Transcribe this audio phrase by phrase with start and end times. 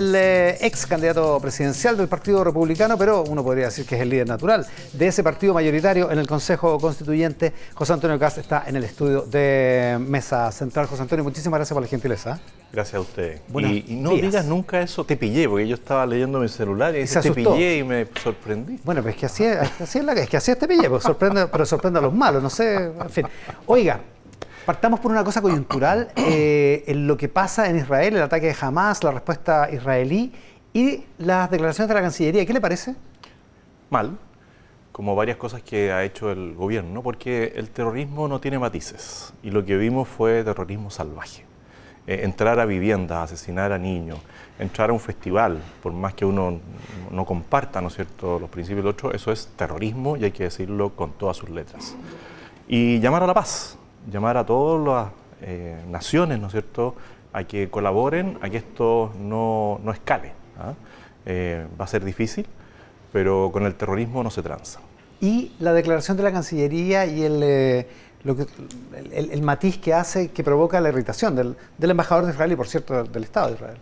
[0.00, 4.08] el eh, ex candidato presidencial del Partido Republicano, pero uno podría decir que es el
[4.08, 7.52] líder natural de ese partido mayoritario en el Consejo Constituyente.
[7.74, 10.86] José Antonio Cast está en el estudio de Mesa Central.
[10.86, 12.40] José Antonio, muchísimas gracias por la gentileza.
[12.72, 13.40] Gracias a usted.
[13.58, 17.32] Y, no digas nunca eso, te pillé, porque yo estaba leyendo mi celular y, te
[17.32, 18.78] pillé y me sorprendí.
[18.82, 20.88] Bueno, pues es que así es, así es, la, es que así es te pillé,
[20.88, 23.26] pues sorprende, pero sorprende a los malos, no sé, en fin.
[23.66, 24.00] Oiga,
[24.66, 28.56] Partamos por una cosa coyuntural, eh, en lo que pasa en Israel, el ataque de
[28.60, 30.32] Hamas, la respuesta israelí
[30.72, 32.46] y las declaraciones de la Cancillería.
[32.46, 32.94] ¿Qué le parece?
[33.88, 34.16] Mal,
[34.92, 39.50] como varias cosas que ha hecho el gobierno, porque el terrorismo no tiene matices y
[39.50, 41.44] lo que vimos fue terrorismo salvaje.
[42.06, 44.18] Eh, entrar a viviendas, asesinar a niños,
[44.58, 46.60] entrar a un festival, por más que uno
[47.10, 48.38] no comparta ¿no es cierto?
[48.38, 51.94] los principios del otro, eso es terrorismo y hay que decirlo con todas sus letras.
[52.68, 53.76] Y llamar a la paz,
[54.10, 56.94] llamar a todas las eh, naciones, ¿no es cierto?,
[57.32, 60.32] a que colaboren, a que esto no, escale.
[60.58, 60.74] ¿ah?
[61.26, 62.46] Eh, va a ser difícil,
[63.12, 64.80] pero con el terrorismo no se tranza.
[65.20, 67.86] Y la declaración de la Cancillería y el, eh,
[69.12, 72.68] el, matiz que hace, que provoca la irritación del, del embajador de Israel y, por
[72.68, 73.76] cierto, del Estado de Israel.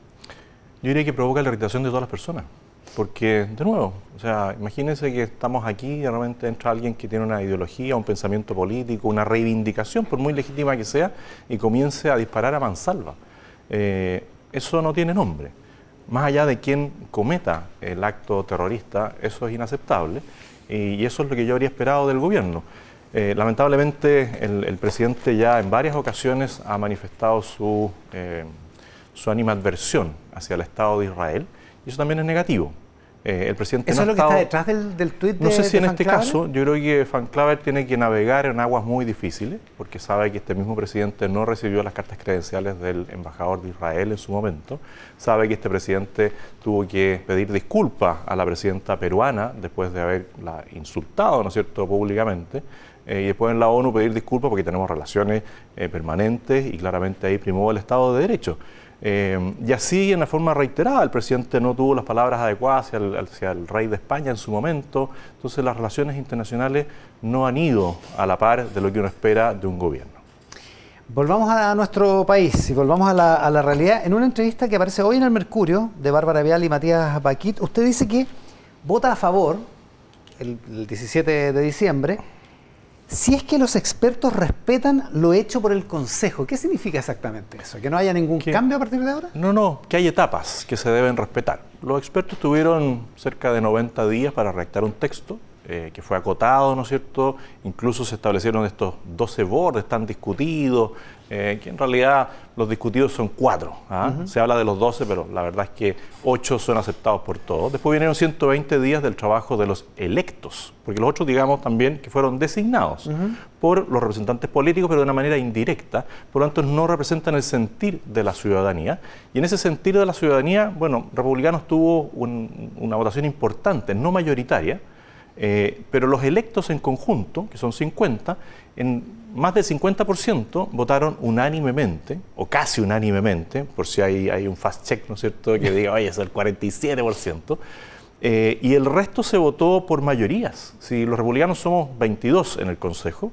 [0.82, 2.44] Yo diría que provoca la irritación de todas las personas.
[2.96, 7.06] Porque, de nuevo, o sea, imagínense que estamos aquí y de repente entra alguien que
[7.06, 11.12] tiene una ideología, un pensamiento político, una reivindicación, por muy legítima que sea,
[11.48, 13.14] y comience a disparar a mansalva.
[13.70, 15.50] Eh, eso no tiene nombre.
[16.08, 20.22] Más allá de quien cometa el acto terrorista, eso es inaceptable
[20.68, 22.62] y eso es lo que yo habría esperado del gobierno.
[23.14, 28.44] Eh, lamentablemente, el, presidente ya en varias ocasiones ha manifestado su, eh,
[29.14, 31.46] su animadversión hacia el Estado de Israel
[31.88, 32.70] y eso también es negativo.
[33.24, 35.64] Eh, el presidente ¿Eso es lo que está detrás del, del tuit de No sé
[35.64, 39.06] si en este caso, yo creo que Van Claver tiene que navegar en aguas muy
[39.06, 43.70] difíciles, porque sabe que este mismo presidente no recibió las cartas credenciales del embajador de
[43.70, 44.80] Israel en su momento,
[45.16, 46.30] sabe que este presidente
[46.62, 51.88] tuvo que pedir disculpas a la presidenta peruana después de haberla insultado, ¿no es cierto?,
[51.88, 52.62] públicamente,
[53.06, 55.42] eh, y después en la ONU pedir disculpas porque tenemos relaciones
[55.74, 58.58] eh, permanentes y claramente ahí primó el Estado de Derecho.
[59.00, 63.52] Eh, y así, en la forma reiterada, el presidente no tuvo las palabras adecuadas hacia
[63.52, 65.10] el, rey de España en su momento.
[65.36, 66.86] Entonces, las relaciones internacionales
[67.22, 70.18] no han ido a la par de lo que uno espera de un gobierno.
[71.08, 74.04] Volvamos a nuestro país y volvamos a la, realidad.
[74.04, 77.60] En una entrevista que aparece hoy en el Mercurio de Bárbara Vial y Matías Paquit,
[77.62, 78.26] usted dice que
[78.84, 79.56] vota a favor
[80.38, 82.18] el 17 de diciembre
[83.08, 86.46] si es que los expertos respetan lo hecho por el Consejo.
[86.46, 87.80] ¿Qué significa exactamente eso?
[87.80, 89.30] ¿Que no haya ningún cambio a partir de ahora?
[89.34, 91.62] No, no, que hay etapas que se deben respetar.
[91.82, 96.76] Los expertos tuvieron cerca de 90 días para redactar un texto eh, que fue acotado,
[96.76, 97.36] ¿no es cierto?
[97.64, 100.92] Incluso se establecieron estos 12 bordes tan discutidos,
[101.30, 103.76] eh, que en realidad los discutidos son cuatro.
[103.90, 104.12] ¿ah?
[104.24, 107.70] Se habla de los 12, pero la verdad es que 8 son aceptados por todos.
[107.70, 112.08] Después vinieron 120 días del trabajo de los electos, porque los otros, digamos, también que
[112.08, 113.10] fueron designados
[113.60, 117.42] por los representantes políticos, pero de una manera indirecta, por lo tanto no representan el
[117.42, 119.00] sentir de la ciudadanía.
[119.34, 124.80] Y en ese sentir de la ciudadanía, bueno, Republicanos tuvo una votación importante, no mayoritaria,
[125.36, 128.36] eh, pero los electos en conjunto, que son 50,
[128.74, 134.86] en más del 50% votaron unánimemente, o casi unánimemente, por si hay, hay un fast
[134.86, 137.58] check, ¿no es cierto?, que diga, oye, es el 47%,
[138.20, 140.74] eh, y el resto se votó por mayorías.
[140.80, 143.32] Si los republicanos somos 22 en el Consejo,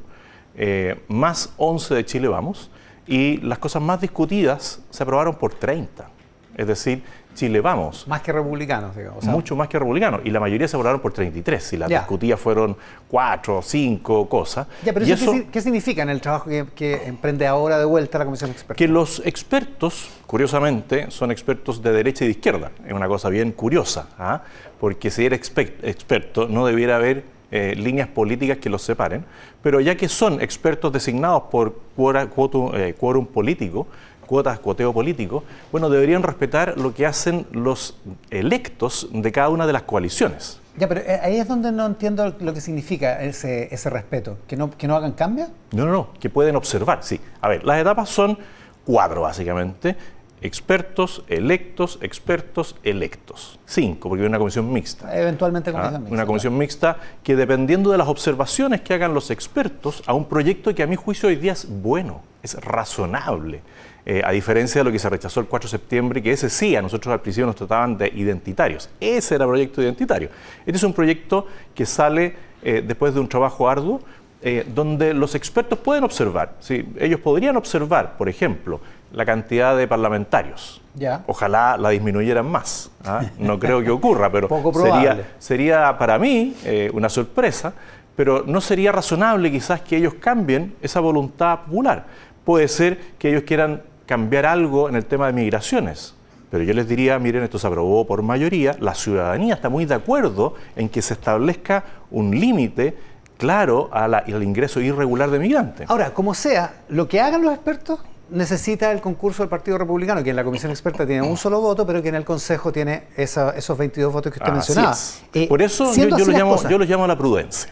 [0.55, 2.69] eh, más 11 de Chile vamos,
[3.07, 6.09] y las cosas más discutidas se aprobaron por 30.
[6.55, 7.03] Es decir,
[7.35, 8.07] Chile vamos.
[8.07, 9.23] Más que republicanos, digamos.
[9.25, 10.21] Mucho más que republicanos.
[10.23, 11.61] Y la mayoría se votaron por 33.
[11.61, 12.75] Si las discutidas fueron
[13.09, 14.67] 4, 5 cosas.
[14.83, 18.49] Ya, pero eso, ¿qué, significa en el trabajo que, emprende ahora de vuelta la Comisión
[18.51, 18.75] Experta?
[18.75, 22.71] Que los expertos, curiosamente, son expertos de derecha y de izquierda.
[22.87, 24.07] Es una cosa bien curiosa.
[24.17, 24.41] ¿ah?
[24.79, 29.25] Porque si era experto, no debiera haber eh, líneas políticas que los separen.
[29.61, 33.87] Pero ya que son expertos designados por eh, quórum político,
[34.25, 37.97] cuotas, cuoteo político, bueno, deberían respetar lo que hacen los
[38.29, 40.59] electos de cada una de las coaliciones.
[40.77, 44.57] Ya, pero eh, ahí es donde no entiendo lo que significa ese, ese respeto, que
[44.57, 45.47] no, que no hagan cambio.
[45.71, 47.19] No, no, no, que pueden observar, sí.
[47.39, 48.37] A ver, las etapas son
[48.83, 49.95] cuatro básicamente.
[50.41, 53.57] Expertos, electos, expertos, electos.
[53.65, 55.17] Cinco, porque hay una comisión mixta.
[55.17, 56.13] Eventualmente comisión mixta.
[56.13, 60.75] Una comisión mixta que dependiendo de las observaciones que hagan los expertos a un proyecto
[60.75, 63.61] que a mi juicio hoy día es bueno, es razonable.
[64.07, 66.75] Eh, a diferencia de lo que se rechazó el 4 de septiembre, que ese sí,
[66.75, 68.87] a nosotros al principio nos trataban de identitarios.
[68.99, 70.29] Ese era el proyecto identitario.
[70.59, 74.01] Este es un proyecto que sale eh, después de un trabajo arduo,
[74.47, 76.87] eh, donde los expertos pueden observar, ¿sí?
[76.99, 78.79] ellos podrían observar, por ejemplo,
[79.11, 80.83] la cantidad de parlamentarios.
[80.93, 81.23] Ya.
[81.25, 82.91] Ojalá la disminuyeran más.
[83.03, 83.23] ¿ah?
[83.39, 84.47] No creo que ocurra, pero
[85.39, 87.73] sería, para mí eh, una sorpresa,
[88.15, 92.05] pero no sería razonable quizás que ellos cambien esa voluntad popular.
[92.43, 96.13] Puede ser que ellos quieran cambiar algo en el tema de migraciones.
[96.51, 99.95] Pero yo les diría, miren, esto se aprobó por mayoría, la ciudadanía está muy de
[99.95, 102.95] acuerdo en que se establezca un límite
[103.37, 105.89] claro a la- al ingreso irregular de migrantes.
[105.89, 107.99] Ahora, como sea, lo que hagan los expertos
[108.29, 111.85] necesita el concurso del Partido Republicano, que en la comisión experta tiene un solo voto,
[111.85, 114.93] pero que en el Consejo tiene esa- esos 22 votos que usted Así mencionaba.
[114.93, 115.23] es.
[115.33, 117.71] Eh, Por eso yo, siendo yo lo llamo, yo lo llamo a la prudencia.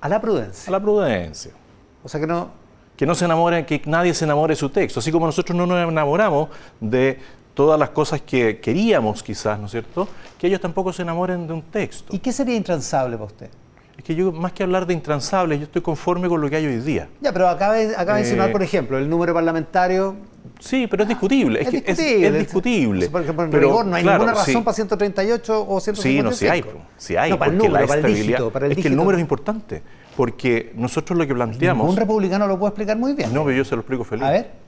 [0.00, 0.68] a la prudencia.
[0.68, 1.50] A la prudencia.
[2.02, 2.50] O sea que no,
[2.96, 5.66] que no se enamoren, que nadie se enamore de su texto, así como nosotros no
[5.66, 6.48] nos enamoramos
[6.80, 7.18] de
[7.54, 10.08] todas las cosas que queríamos quizás, ¿no es cierto?
[10.38, 12.14] Que ellos tampoco se enamoren de un texto.
[12.14, 13.50] ¿Y qué sería intransable para usted?
[13.96, 16.66] Es que yo, más que hablar de intransables, yo estoy conforme con lo que hay
[16.66, 17.08] hoy día.
[17.20, 20.16] Ya, pero acaba de, acaba de Eh, por ejemplo, el número parlamentario.
[20.60, 21.60] Sí, pero es discutible.
[21.60, 22.26] Es, es que es- discutible.
[22.28, 23.10] es discutible.
[23.10, 24.60] Por ejemplo, en Pero, rigor no hay claro, ninguna razón sí.
[24.62, 26.02] para 138 o 155.
[26.02, 26.64] Sí, no, sí hay,
[26.96, 28.84] sí hay, No, para el número, la para el dígito, para el es que el
[28.84, 28.96] dígito.
[29.02, 29.82] número es importante,
[30.16, 31.88] porque nosotros lo que planteamos.
[31.90, 33.32] Un republicano lo puede explicar muy bien.
[33.32, 34.24] No, pero yo se lo explico feliz.
[34.24, 34.65] A ver.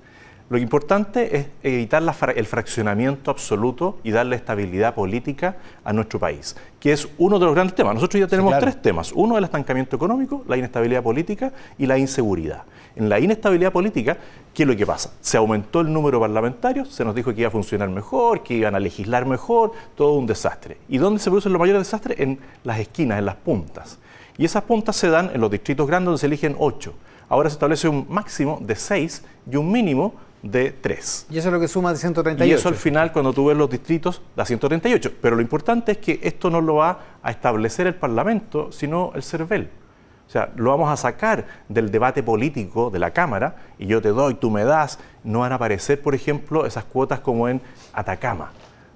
[0.51, 6.57] Lo importante es evitar la el fraccionamiento absoluto y darle estabilidad política a nuestro país,
[6.81, 7.95] que es uno de los grandes temas.
[7.95, 8.65] Nosotros ya tenemos claro.
[8.65, 9.13] tres temas.
[9.13, 12.63] Uno es el estancamiento económico, la inestabilidad política y la inseguridad.
[12.97, 14.17] En la inestabilidad política,
[14.55, 15.13] ¿qué es lo que pasa?
[15.21, 18.55] Se aumentó el número de parlamentarios, se nos dijo que iba a funcionar mejor, que
[18.55, 20.79] iban a legislar mejor, todo un desastre.
[20.89, 22.19] ¿Y dónde se producen los mayores desastres?
[22.21, 23.99] En las esquinas, en las puntas.
[24.39, 26.95] Y esas puntas se dan en los distritos grandes donde se eligen ocho.
[27.29, 31.27] Ahora se establece un máximo de seis y un mínimo de tres.
[31.31, 32.49] Y eso es lo que suma de 138.
[32.49, 35.13] Y eso al final, cuando tú ves los distritos, da 138.
[35.21, 39.23] Pero lo importante es que esto no lo va a establecer el Parlamento, sino el
[39.23, 39.69] CERVEL.
[40.27, 44.11] O sea, lo vamos a sacar del debate político de la Cámara y yo te
[44.11, 44.99] doy, tú me das.
[45.25, 47.61] No van a aparecer, por ejemplo, esas cuotas como en
[47.95, 48.53] Atacama,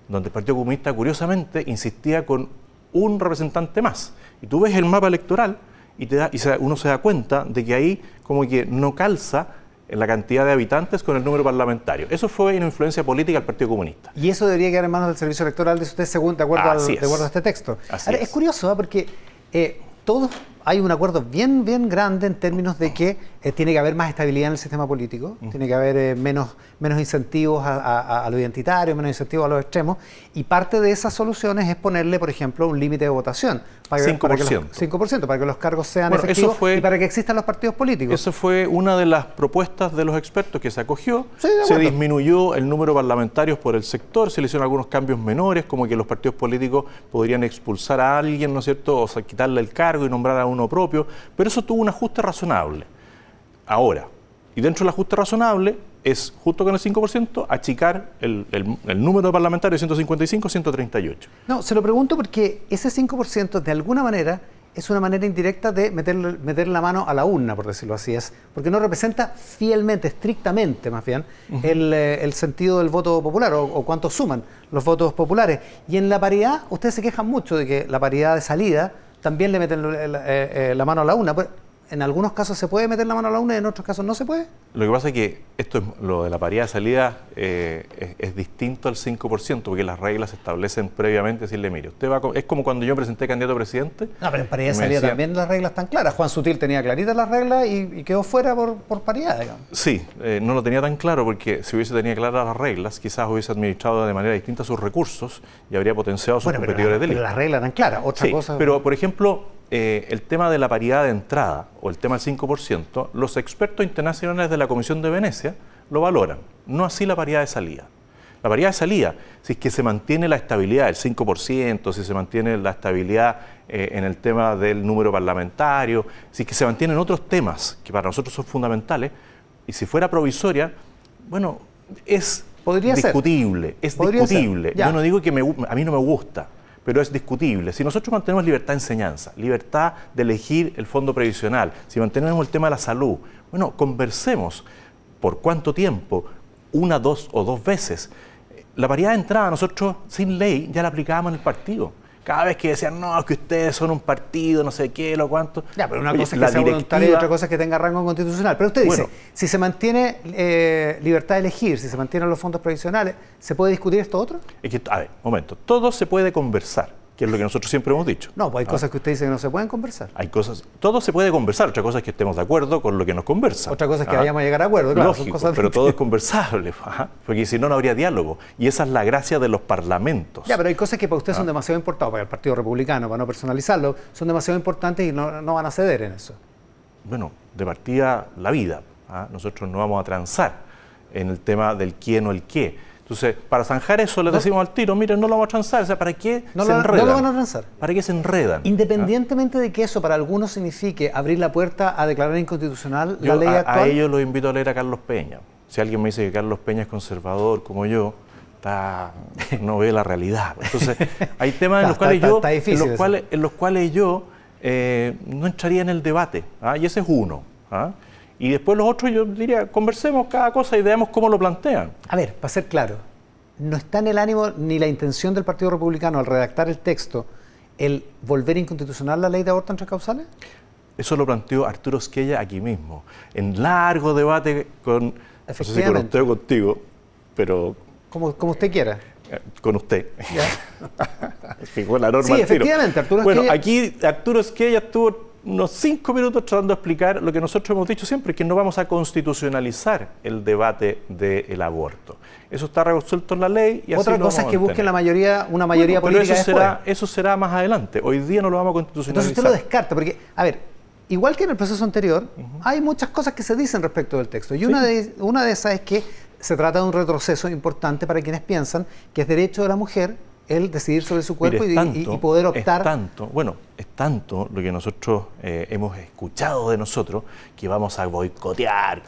[0.08, 2.50] donde el Partido Comunista, curiosamente, insistía con
[2.92, 4.12] un representante más.
[4.42, 5.56] Y tú ves el mapa electoral
[5.96, 9.46] y, te da- y uno se da cuenta de que ahí como que no calza
[9.92, 12.06] en la cantidad de habitantes con el número parlamentario.
[12.08, 14.10] Eso fue una influencia política del Partido Comunista.
[14.16, 16.86] Y eso debería quedar en manos del Servicio Electoral, dice usted, según, de acuerdo, al-
[16.86, 17.76] de acuerdo a este texto.
[17.90, 18.24] Así Ahora, es.
[18.24, 18.74] es curioso, ¿ah?
[18.76, 19.06] porque
[19.52, 20.30] eh, todos
[20.64, 24.08] hay un acuerdo bien, bien grande en términos de que eh, tiene que haber más
[24.08, 28.30] estabilidad en el sistema político, tiene que haber eh, menos, menos incentivos a, a- a
[28.30, 29.96] lo identitario, menos incentivos a los extremos,
[30.34, 33.60] y parte de esas soluciones es ponerle, por ejemplo, un límite de votación.
[33.88, 34.88] Para que, para que los, 5%.
[34.88, 37.44] 5%, para que los cargos sean Bueno, eso efectivos fue- y para que existan los
[37.44, 38.14] partidos políticos.
[38.14, 41.26] Eso fue una de las propuestas de los expertos que se acogió.
[41.38, 45.18] Sí, se disminuyó el número de parlamentarios por el sector, se le hicieron algunos cambios
[45.18, 49.22] menores, como que los partidos políticos podrían expulsar a alguien, ¿no es cierto?, o sea,
[49.22, 51.06] quitarle el cargo y nombrar a uno propio,
[51.36, 52.84] pero eso tuvo un ajuste razonable.
[53.66, 54.06] Ahora,
[54.54, 59.28] y dentro del ajuste razonable es, justo con el 5%, achicar el, el- el número
[59.28, 61.30] de parlamentarios de 155 a 138.
[61.48, 64.40] No, se lo pregunto porque ese 5% de alguna manera
[64.74, 68.14] es una manera indirecta de meterle, meterle la mano a la urna, por decirlo así,
[68.14, 71.24] es porque no representa fielmente, estrictamente más bien,
[71.62, 75.60] el, eh, el sentido del voto popular o, o cuánto suman los votos populares.
[75.88, 79.52] Y en la paridad, ustedes se quejan mucho de que la paridad de salida también
[79.52, 81.34] le meten eh, eh, la mano a la urna.
[81.34, 81.48] Pues,
[81.90, 84.04] en algunos casos se puede meter la mano a la urna y en otros casos
[84.04, 84.46] no se puede.
[84.74, 88.14] Lo que pasa es que esto es, lo de la paridad de salida eh, es,
[88.30, 92.20] es distinto al 5%, porque las reglas se establecen previamente decirle, mire, usted va a
[92.34, 94.08] es como cuando yo me presenté candidato a presidente.
[94.20, 96.14] No, pero en paridad de salida también las reglas están claras.
[96.14, 99.60] Juan Sutil tenía claritas las reglas y, y quedó fuera por, por paridad, digamos.
[99.72, 103.28] Sí, eh, no lo tenía tan claro porque si hubiese tenido claras las reglas, quizás
[103.28, 107.06] hubiese administrado de manera distinta sus recursos y habría potenciado sus Bueno, pero, competidores la-
[107.06, 108.00] de pero las reglas eran claras.
[108.04, 108.56] Otra Sí, cosa.
[108.56, 112.36] pero por ejemplo, eh, el tema de la paridad de entrada o el tema del
[112.36, 115.54] 5%, los expertos internacionales de la Comisión de Venecia
[115.90, 117.88] lo valoran, no así la paridad de salida.
[118.42, 122.12] La paridad de salida, si es que se mantiene la estabilidad del 5%, si se
[122.12, 126.98] mantiene la estabilidad eh, en el tema del número parlamentario, si es que se mantienen
[126.98, 129.10] otros temas que para nosotros son fundamentales,
[129.66, 130.70] y si fuera provisoria,
[131.30, 131.60] bueno,
[132.04, 133.04] es Podría ser.
[133.04, 134.74] discutible, es Podría discutible.
[134.76, 136.48] Yo no digo que me a mí no me gusta,
[136.84, 137.72] pero es discutible.
[137.72, 142.50] Si nosotros mantenemos libertad de enseñanza, libertad de elegir el fondo previsional, si mantenemos el
[142.50, 143.18] tema de la salud,
[143.50, 144.64] bueno, conversemos
[145.20, 146.24] por cuánto tiempo,
[146.72, 148.10] una, dos o dos veces.
[148.74, 151.92] La paridad de entrada nosotros sin ley ya la aplicábamos en el partido.
[152.24, 155.28] Cada vez que decían, no, es que ustedes son un partido, no sé qué, lo
[155.28, 155.64] cuánto.
[155.76, 157.78] Ya, pero una Oye, cosa es que sea voluntario y otra cosa es que tenga
[157.78, 158.56] rango constitucional.
[158.56, 162.60] Pero usted dice, si se mantiene eh, libertad de elegir, si se mantienen los fondos
[162.60, 164.40] previsionales, ¿se puede discutir esto otro?
[164.62, 167.01] Es que, a ver, momento, todo se puede conversar.
[167.16, 168.30] Que es lo que nosotros siempre hemos dicho.
[168.36, 168.70] No, pues hay ¿ah?
[168.70, 170.10] cosas que usted dice que no se pueden conversar.
[170.14, 173.04] Hay cosas, todo se puede conversar, otra cosa es que estemos de acuerdo con lo
[173.04, 173.70] que nos conversa.
[173.70, 174.20] Otra cosa es que ¿ah?
[174.20, 175.12] vayamos a llegar a acuerdo, claro.
[175.12, 176.72] son Lógico, cosas pero todo es conversable,
[177.26, 178.38] porque si no, no habría diálogo.
[178.58, 180.46] Y esa es la gracia de los parlamentos.
[180.46, 181.36] Ya, pero hay cosas que para usted Ah.
[181.36, 185.42] son demasiado importantes, para el Partido Republicano, para no personalizarlo, son demasiado importantes y no,
[185.42, 186.34] no van a ceder en eso.
[187.04, 188.82] Bueno, de partida la vida.
[189.08, 189.28] ¿ah?
[189.30, 190.52] Nosotros no vamos a transar
[191.12, 192.76] en el tema del quién o el qué.
[193.12, 195.82] Entonces, para zanjar eso, les decimos al tiro, miren, no lo vamos a transar.
[195.82, 197.06] O sea, ¿para qué No se lo, no enredan?
[197.06, 197.64] lo van a transar.
[197.78, 198.62] ¿Para qué se enredan?
[198.64, 203.36] Independientemente de que eso para algunos signifique abrir la puerta a declarar inconstitucional Yo la
[203.36, 203.78] ley a, actual.
[203.78, 205.40] a ellos los invito a leer a Carlos Peña.
[205.68, 208.14] Si alguien me dice que Carlos Peña es conservador como yo,
[208.56, 209.12] está,
[209.60, 210.56] no ve la realidad.
[210.60, 210.96] Entonces,
[211.38, 212.96] hay temas en los cuales yo, en los eso.
[212.96, 214.24] cuales, en los cuales yo
[214.62, 216.44] eh, no entraría en el debate.
[216.62, 216.78] ¿ah?
[216.78, 217.42] Y ese es uno.
[217.70, 217.90] ¿ah?
[218.42, 221.92] Y después los otros, yo diría, conversemos cada cosa y veamos cómo lo plantean.
[222.08, 222.96] A ver, para ser claro,
[223.60, 227.24] no está en el ánimo ni la intención del Partido Republicano al redactar el texto
[227.78, 230.26] el volver inconstitucional la ley de aborto entre causales.
[230.98, 235.14] Eso lo planteó Arturo Esquella aquí mismo, en largo debate con,
[235.46, 236.82] no sé si con usted o contigo,
[237.36, 237.76] pero
[238.10, 238.98] Como, como usted quiera.
[239.30, 240.08] eh, con usted.
[241.62, 246.72] Fijó la norma Sí, efectivamente, Arturo Bueno, aquí Arturo Esquella estuvo unos cinco minutos tratando
[246.72, 251.02] de explicar lo que nosotros hemos dicho siempre, que no vamos a constitucionalizar el debate
[251.08, 252.16] del aborto.
[252.50, 254.84] Eso está resuelto en la ley y así Otra lo cosa es que busque mantener.
[254.86, 256.64] la mayoría, una mayoría Bueno, pero política eso después.
[256.64, 258.00] será, eso será más adelante.
[258.04, 259.30] Hoy día no lo vamos a Entonces constitucionalizar.
[259.32, 260.60] usted lo descarta, porque, a ver,
[261.08, 262.26] igual que en el proceso anterior,
[262.62, 264.54] hay muchas cosas que se dicen respecto del texto.
[264.54, 266.02] Y una, de, una de esas es que
[266.38, 270.16] se trata de un retroceso importante para quienes piensan que es derecho de la mujer
[270.48, 272.82] el decidir sobre su cuerpo Mire, y, es y- tanto, y poder es optar.
[272.82, 277.22] tanto, bueno, es tanto lo que nosotros eh, hemos escuchado de nosotros
[277.56, 279.02] que vamos a boicotear.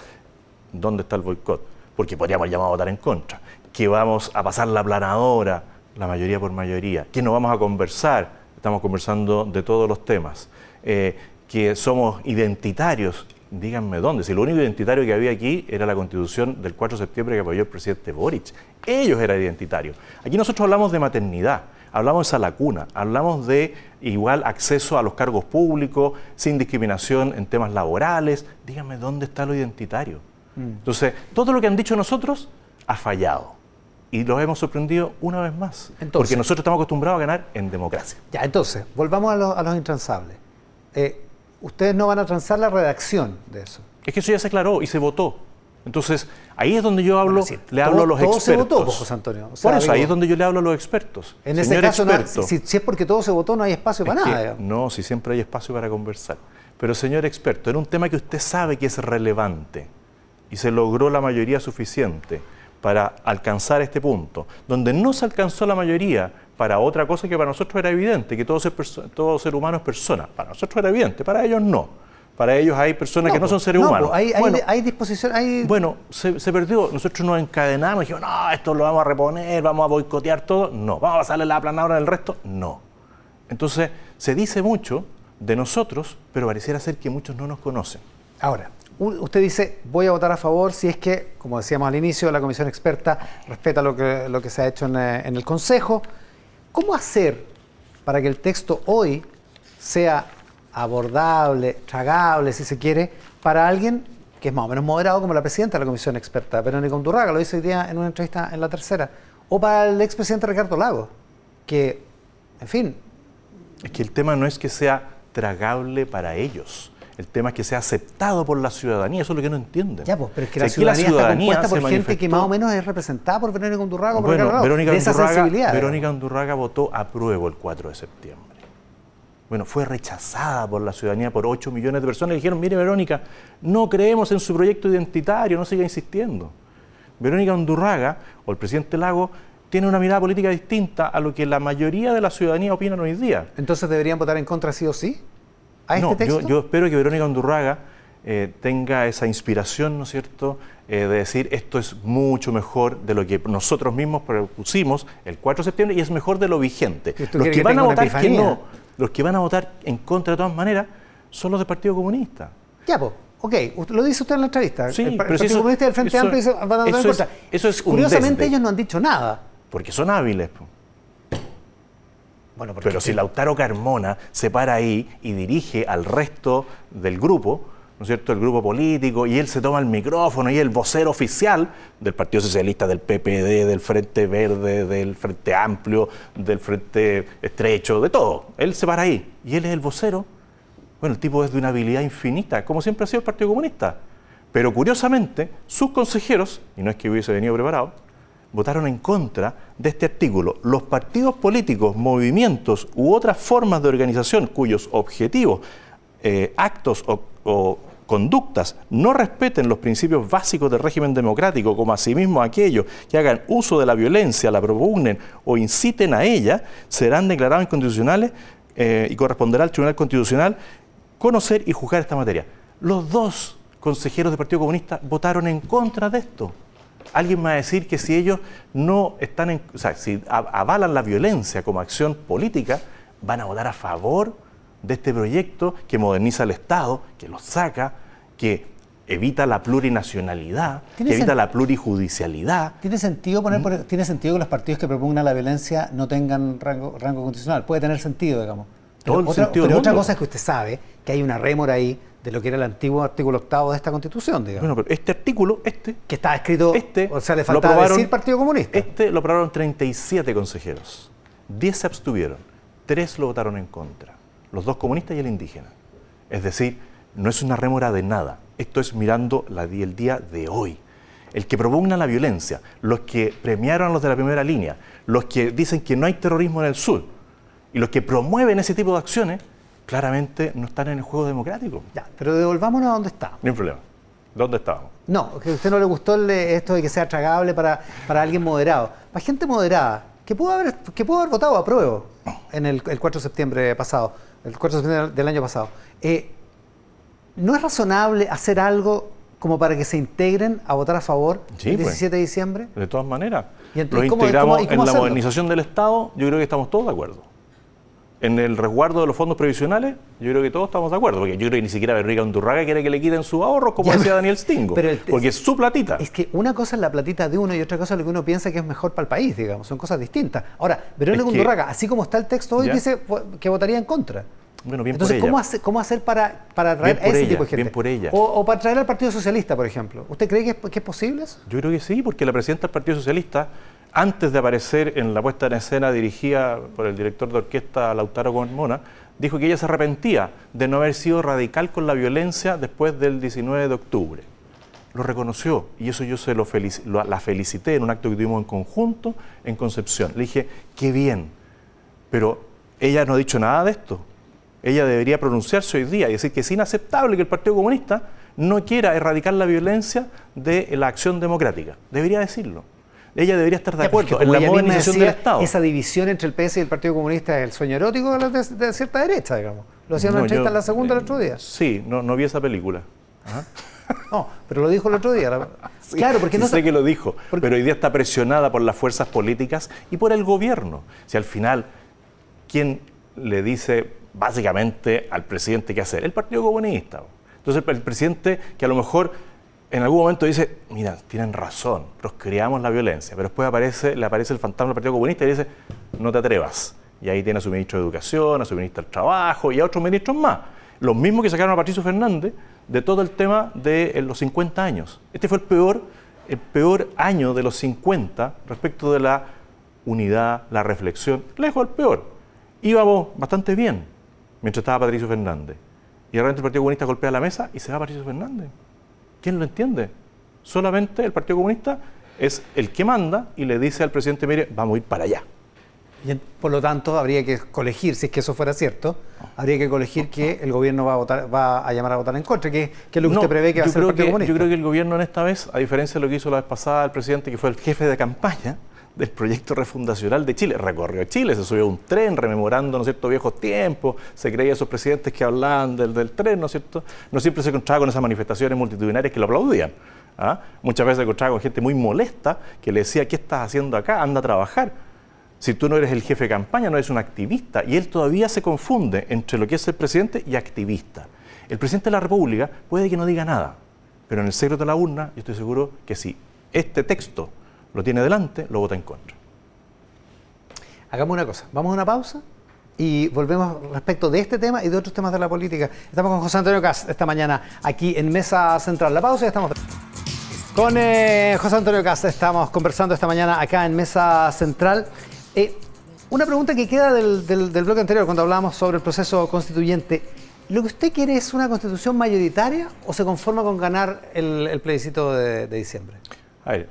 [0.73, 1.61] ¿Dónde está el boicot?
[1.97, 3.41] Porque podríamos llamar a votar en contra.
[3.73, 5.63] Que vamos a pasar la planadora,
[5.97, 7.07] la mayoría por mayoría.
[7.13, 8.31] Que no vamos a conversar.
[8.57, 10.49] Estamos conversando de todos los temas.
[10.83, 11.17] Eh,
[11.49, 13.27] que somos identitarios.
[13.51, 14.25] Díganme dónde.
[14.25, 17.41] Si lo único identitario que había aquí era la constitución del 4 de septiembre que
[17.41, 18.53] apoyó el presidente Boric.
[18.87, 19.97] Ellos eran identitarios.
[20.25, 25.15] Aquí nosotros hablamos de maternidad, hablamos de esa lacuna, hablamos de igual acceso a los
[25.15, 28.45] cargos públicos, sin discriminación en temas laborales.
[28.67, 30.19] Díganme dónde está lo identitario.
[30.57, 32.49] Entonces, todo lo que han dicho nosotros
[32.87, 33.55] ha fallado.
[34.11, 35.91] Y los hemos sorprendido una vez más.
[36.01, 38.19] Entonces- porque nosotros estamos acostumbrados a ganar en democracia.
[38.33, 40.37] Ya, entonces, volvamos a, los- a los intransables.
[40.95, 41.24] Eh,
[41.65, 43.81] ustedes no van a transar la redacción de eso.
[44.05, 45.39] Es que eso ya se aclaró y se votó.
[45.87, 48.39] Entonces, ahí es donde yo hablo, Bueno, sí, le todo- hablo a los todo se
[48.53, 48.69] expertos.
[48.79, 49.49] votó, pues, José Antonio.
[49.53, 51.37] O sea, Por eso, ahí es donde yo le hablo a los expertos.
[51.45, 54.05] En ese Señor caso, no- si, si es porque todo se votó, no hay espacio
[54.05, 54.39] para Es nada.
[54.41, 54.61] digamos.
[54.63, 56.37] no, si siempre hay espacio para conversar.
[56.79, 59.87] Pero señor experto, en un tema que usted sabe que es relevante
[60.51, 62.41] y se logró la mayoría suficiente
[62.81, 67.49] para alcanzar este punto, donde no se alcanzó la mayoría para otra cosa que para
[67.49, 68.73] nosotros era evidente, que todo ser,
[69.15, 70.29] todo ser humano es persona.
[70.35, 72.05] Para nosotros era evidente, para ellos no.
[72.37, 74.11] Para ellos hay personas que no son seres no, humanos.
[74.13, 75.63] hay, Bueno, hay disposición, hay...
[75.65, 76.91] bueno, se, se perdió.
[76.93, 80.69] Nosotros nos encadenamos y dijimos, no, esto lo vamos a reponer, vamos a boicotear todo.
[80.71, 82.37] No, vamos a pasarle la aplanadora del resto.
[82.43, 82.81] No.
[83.49, 85.05] Entonces, se dice mucho
[85.39, 88.01] de nosotros, pero pareciera ser que muchos no nos conocen.
[88.41, 92.33] Ahora, usted dice, voy a votar a favor si es que, como decíamos al inicio,
[92.33, 95.45] la comisión experta respeta lo que, lo que se ha hecho en, eh, en el
[95.45, 96.03] Consejo.
[96.75, 97.45] ¿Cómo hacer
[98.05, 99.23] para que el texto hoy
[99.79, 100.27] sea
[100.73, 104.05] abordable, tragable, si se quiere, para alguien
[104.41, 107.31] que es más o menos moderado como la presidenta de la comisión experta, Verónica Undurraga,
[107.31, 109.09] lo dice hoy día en una entrevista en la tercera,
[109.49, 111.09] o para el expresidente Ricardo Lago,
[111.65, 112.03] que,
[112.61, 112.97] en fin,
[113.85, 116.91] Es que el tema no es que sea tragable para ellos.
[117.17, 119.23] El tema es que sea aceptado por la ciudadanía.
[119.23, 120.05] Eso es lo que no entienden.
[120.05, 122.49] Ya, pues, pero es que la aquí ciudadanía, está compuesta por gente que más o
[122.49, 125.73] menos es representada por Verónica Undurraga por Bueno, Verónica de esa Undurraga, sensibilidad.
[125.73, 128.55] Verónica Undurraga votó a prueba el 4 de septiembre.
[129.49, 132.31] Bueno, fue rechazada por la ciudadanía por 8 millones de personas.
[132.31, 133.21] Le dijeron, mire Verónica,
[133.63, 136.51] no creemos en su proyecto identitario, no siga insistiendo.
[137.21, 139.31] Verónica Undurraga, o el presidente Lago,
[139.71, 143.15] tiene una mirada política distinta a lo que la mayoría de la ciudadanía opina hoy
[143.15, 143.53] día.
[143.57, 145.21] Entonces deberían votar en contra sí o sí
[145.87, 146.41] a este no, texto.
[146.41, 147.79] yo, yo espero que Verónica Undurraga
[148.25, 153.15] eh, tenga esa inspiración, ¿no es cierto?, eh, de decir esto es mucho mejor de
[153.15, 157.15] lo que nosotros mismos propusimos el 4 de septiembre y es mejor de lo vigente.
[157.33, 158.61] Los que que van a votar que no,
[158.99, 160.87] los que van a votar en contra de todas maneras,
[161.31, 162.51] son los del Partido Comunista.
[162.87, 163.55] Ya, pues, ok,
[163.91, 164.93] lo dice usted en la entrevista.
[164.93, 166.63] Sí, el, pero pa- el si Partido eso- Comunista y el Frente eso- Amplio van
[166.63, 167.29] a votar en eso es- contra.
[167.51, 169.41] eso es un Curiosamente ellos no han dicho nada.
[169.71, 170.49] Porque son hábiles.
[170.51, 170.67] po.
[172.57, 177.65] Bueno, Pero si Lautaro Carmona se para ahí y dirige al resto del grupo,
[177.99, 181.11] ¿no es cierto?, el grupo político, y él se toma el micrófono y el vocero
[181.11, 181.69] oficial
[181.99, 188.11] del Partido Socialista, del PPD, del Frente Verde, del Frente Amplio, del Frente Estrecho, de
[188.11, 188.47] todo.
[188.57, 190.25] Él se para ahí y él es el vocero.
[191.01, 193.99] Bueno, el tipo es de una habilidad infinita, como siempre ha sido el Partido Comunista.
[194.53, 197.93] Pero curiosamente, sus consejeros, y no es que hubiese venido preparado,
[198.55, 200.59] votaron en contra de este artículo.
[200.63, 205.61] Los partidos políticos, movimientos u otras formas de organización cuyos objetivos,
[206.23, 212.85] eh, actos o, conductas no respeten los principios básicos del régimen democrático, como asimismo aquellos
[213.11, 218.33] que hagan uso de la violencia, la propugnen o inciten a ella, serán declarados inconstitucionales
[218.77, 220.57] eh, y corresponderá al Tribunal Constitucional
[221.19, 222.45] conocer y juzgar esta materia.
[222.81, 226.53] Los dos consejeros del Partido Comunista votaron en contra de esto.
[227.13, 228.41] Alguien me va a decir que si ellos
[228.73, 232.81] no están en, o sea, si avalan la violencia como acción política,
[233.23, 234.37] van a votar a favor
[234.83, 237.95] de este proyecto que moderniza el Estado, que lo saca,
[238.37, 238.67] que
[239.07, 242.73] evita la plurinacionalidad, que evita la plurijudicialidad.
[242.81, 243.85] ¿Tiene sentido, poner, ¿Mm?
[243.85, 247.65] ¿Tiene sentido que los partidos que propugnan la violencia no tengan rango, rango constitucional?
[247.65, 248.67] Puede tener sentido, digamos.
[249.05, 251.75] Todo el otra, sentido pero otra cosa es que usted sabe que hay una rémora
[251.75, 254.63] ahí de lo que era el antiguo artículo octavo de esta constitución, digamos.
[254.63, 255.97] Bueno, pero este artículo, este...
[256.07, 258.79] Que está escrito, este, o sea, le faltaba decir Partido Comunista.
[258.79, 261.11] Este lo aprobaron 37 consejeros,
[261.49, 262.39] 10 se abstuvieron,
[262.87, 264.17] 3 lo votaron en contra,
[264.53, 265.69] los dos comunistas y el indígena.
[266.31, 266.79] Es decir,
[267.15, 270.79] no es una rémora de nada, esto es mirando la, el día de hoy.
[271.35, 275.25] El que propugna la violencia, los que premiaron a los de la primera línea, los
[275.25, 277.14] que dicen que no hay terrorismo en el sur
[277.75, 279.41] y los que promueven ese tipo de acciones,
[279.85, 281.83] claramente no están en el juego democrático.
[281.93, 283.43] Ya, pero devolvámonos a donde estábamos.
[283.43, 283.81] Ni un problema.
[284.33, 284.91] ¿Dónde estábamos?
[285.09, 288.43] No, que a usted no le gustó esto de que sea tragable para, para alguien
[288.43, 288.91] moderado.
[289.13, 292.03] Para gente moderada, que pudo haber, que pudo haber votado a prueba
[292.53, 294.13] en el, 4 de septiembre pasado,
[294.45, 295.69] el 4 de septiembre del año pasado.
[296.01, 296.31] Eh,
[297.35, 301.77] ¿No es razonable hacer algo como para que se integren a votar a favor el
[301.77, 302.11] 17 pues.
[302.13, 302.69] de diciembre?
[302.77, 303.47] De todas maneras.
[303.75, 307.34] ¿Y Los integramos en la modernización del Estado, yo creo que estamos todos de acuerdo
[308.25, 311.33] en el resguardo de los fondos previsionales, yo creo que todos estamos de acuerdo, porque
[311.33, 314.15] yo creo que ni siquiera Berriga Undurraga quiere que le quiten su ahorro, como decía
[314.15, 314.75] Daniel Stingo,
[315.11, 315.97] porque es su platita.
[316.01, 318.11] Es que una cosa es la platita de uno y otra cosa es lo que
[318.11, 320.43] uno piensa que es mejor para el país, digamos, son cosas distintas.
[320.59, 323.01] Ahora, Verónica Undurraga, así como está el texto hoy, dice
[323.39, 324.25] que votaría en contra.
[324.65, 327.51] Bueno, bien Entonces, por ¿cómo, hacer, ¿cómo hacer para, para atraer a ese tipo de
[327.51, 327.57] gente?
[327.57, 328.09] Bien por ella.
[328.13, 330.07] O, para traer al Partido Socialista, por ejemplo.
[330.09, 331.39] ¿Usted cree que es, que es posible eso?
[331.51, 333.49] Yo creo que sí, porque la presidenta del Partido Socialista
[333.95, 338.33] antes de aparecer en la puesta en escena dirigida por el director de orquesta Lautaro
[338.33, 338.81] Mona,
[339.21, 343.21] dijo que ella se arrepentía de no haber sido radical con la violencia después del
[343.21, 344.23] 19 de octubre.
[344.95, 346.45] Lo reconoció y eso yo se lo,
[347.05, 350.11] la felicité en un acto que tuvimos en conjunto en Concepción.
[350.17, 351.29] Le dije, qué bien,
[352.11, 352.45] pero
[352.81, 354.01] ella no ha dicho nada de esto.
[354.65, 358.65] Ella debería pronunciarse hoy día y decir que es inaceptable que el Partido Comunista no
[358.65, 361.77] quiera erradicar la violencia de la acción democrática.
[361.93, 362.65] Debería decirlo
[363.17, 365.41] ella debería estar de acuerdo en la modernización del Estado.
[365.41, 369.01] Esa división entre el PS y el Partido Comunista es el sueño erótico de, cierta
[369.01, 369.65] derecha, digamos.
[369.89, 371.39] Lo hacían en la segunda el otro día.
[371.39, 372.83] Sí, no, no vi esa película.
[374.11, 375.31] No, pero lo dijo el otro día.
[375.93, 379.09] claro, porque no sé que lo dijo, pero hoy día está presionada por las fuerzas
[379.09, 380.83] políticas y por el gobierno.
[381.05, 381.67] Si al final,
[382.49, 382.81] ¿quién
[383.17, 386.03] le dice básicamente al presidente qué hacer?
[386.03, 387.03] El Partido Comunista.
[387.39, 389.13] Entonces, el presidente que a lo mejor
[389.75, 394.33] en algún momento dice, mira, tienen razón, creamos la violencia, pero después aparece, le aparece
[394.33, 395.49] el fantasma del Partido Comunista y dice,
[395.99, 396.77] no te atrevas.
[397.03, 399.65] Y ahí tiene a su ministro de Educación, a su ministro del Trabajo y a
[399.65, 400.39] otros ministros más.
[400.79, 402.33] Los mismos que sacaron a Patricio Fernández
[402.69, 405.01] de todo el tema de los 50 años.
[405.13, 405.83] Este fue el peor,
[406.29, 409.25] el peor año de los 50 respecto de la
[409.87, 411.25] unidad, la reflexión.
[411.37, 412.05] Lejos el peor.
[412.63, 413.87] Íbamos bastante bien
[414.41, 415.57] mientras estaba Patricio Fernández.
[416.13, 418.51] Y de repente el Partido Comunista golpea la mesa y se va Patricio Fernández.
[419.25, 419.89] ¿Quién lo entiende?
[420.43, 421.79] Solamente el Partido Comunista
[422.19, 425.23] es el que manda y le dice al presidente, mire, vamos a ir para allá.
[426.07, 428.99] Y por lo tanto, habría que colegir, si es que eso fuera cierto,
[429.39, 432.23] habría que colegir que el gobierno va a votar, va a llamar a votar en
[432.23, 434.31] contra, que, es lo que usted prevé que va a hacer el Partido Comunista.
[434.31, 436.43] Yo creo que el gobierno en esta vez, a diferencia de lo que hizo la
[436.43, 438.59] vez pasada el presidente, que fue el jefe de campaña,
[438.97, 440.57] del proyecto refundacional de Chile.
[440.57, 444.69] Recorrió Chile, se subió a un tren rememorando, ¿no cierto?, viejos tiempos, se creía esos
[444.69, 446.85] presidentes que hablaban del, del tren, ¿no cierto?
[447.11, 449.73] No siempre se encontraba con esas manifestaciones multitudinarias que lo aplaudían.
[450.19, 450.41] ¿ah?
[450.63, 454.01] Muchas veces se encontraba con gente muy molesta que le decía, ¿qué estás haciendo acá?
[454.03, 454.73] Anda a trabajar.
[455.39, 457.65] Si tú no eres el jefe de campaña, no eres un activista.
[457.67, 461.07] Y él todavía se confunde entre lo que es ser presidente y activista.
[461.49, 463.57] El presidente de la República puede que no diga nada,
[464.09, 466.17] pero en el secreto de la urna yo estoy seguro que si
[466.53, 467.29] este texto
[467.75, 469.17] lo tiene delante, lo vota en contra.
[470.91, 472.23] Hagamos una cosa, vamos a una pausa
[472.79, 475.69] y volvemos respecto de este tema y de otros temas de la política.
[475.89, 478.95] Estamos con José Antonio Cas esta mañana aquí en Mesa Central.
[478.95, 479.53] La pausa y estamos.
[480.55, 484.87] Con eh, José Antonio Cas estamos conversando esta mañana acá en Mesa Central.
[485.35, 485.59] Eh,
[486.11, 490.03] una pregunta que queda del, del, bloque anterior cuando hablábamos sobre el proceso constituyente.
[490.49, 495.13] ¿Lo que usted quiere es una constitución mayoritaria o se conforma con ganar el, plebiscito
[495.13, 495.97] de, diciembre?
[496.45, 496.69] A ver,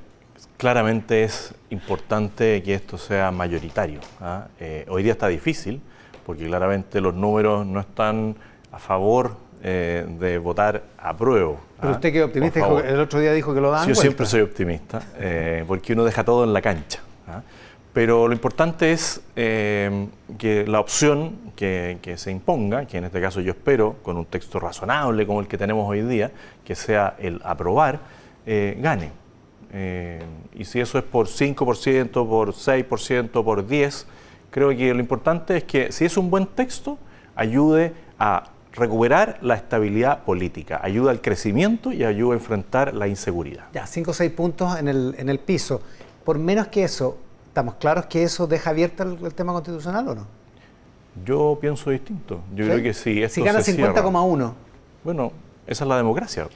[0.64, 4.00] claramente es importante que esto sea mayoritario.
[4.18, 4.46] ¿ah?
[4.58, 5.78] Eh, hoy día está difícil
[6.24, 8.34] porque claramente los números no están
[8.72, 11.56] a favor eh, de votar a prueba.
[11.78, 11.96] Pero ¿ah?
[11.96, 13.86] usted que optimista, el otro día dijo que lo dan.
[13.86, 17.00] Yo siempre soy optimista, eh, porque uno deja todo en la cancha.
[17.28, 17.42] ¿ah?
[17.92, 23.50] Pero lo importante es que la opción que, se imponga, que en este caso yo
[23.50, 26.30] espero, con un texto razonable como el que tenemos hoy día,
[26.64, 28.00] que sea el aprobar,
[28.46, 29.23] gane.
[30.54, 31.56] Y si eso es por 5%,
[32.12, 34.04] por 6%, por 10%,
[34.50, 36.96] creo que lo importante es que si es un buen texto,
[37.34, 43.66] ayude a recuperar la estabilidad política, ayuda al crecimiento y ayuda a enfrentar la inseguridad.
[43.72, 45.80] Ya, cinco o seis puntos en el, en el piso.
[46.24, 50.26] Por menos que eso, ¿estamos claros que eso deja abierto el, tema constitucional o no?
[51.24, 52.40] Yo pienso distinto.
[52.54, 53.22] Yo creo que sí.
[53.28, 54.52] si gana 50,1.
[55.04, 55.32] Bueno,
[55.66, 56.48] esa es la democracia.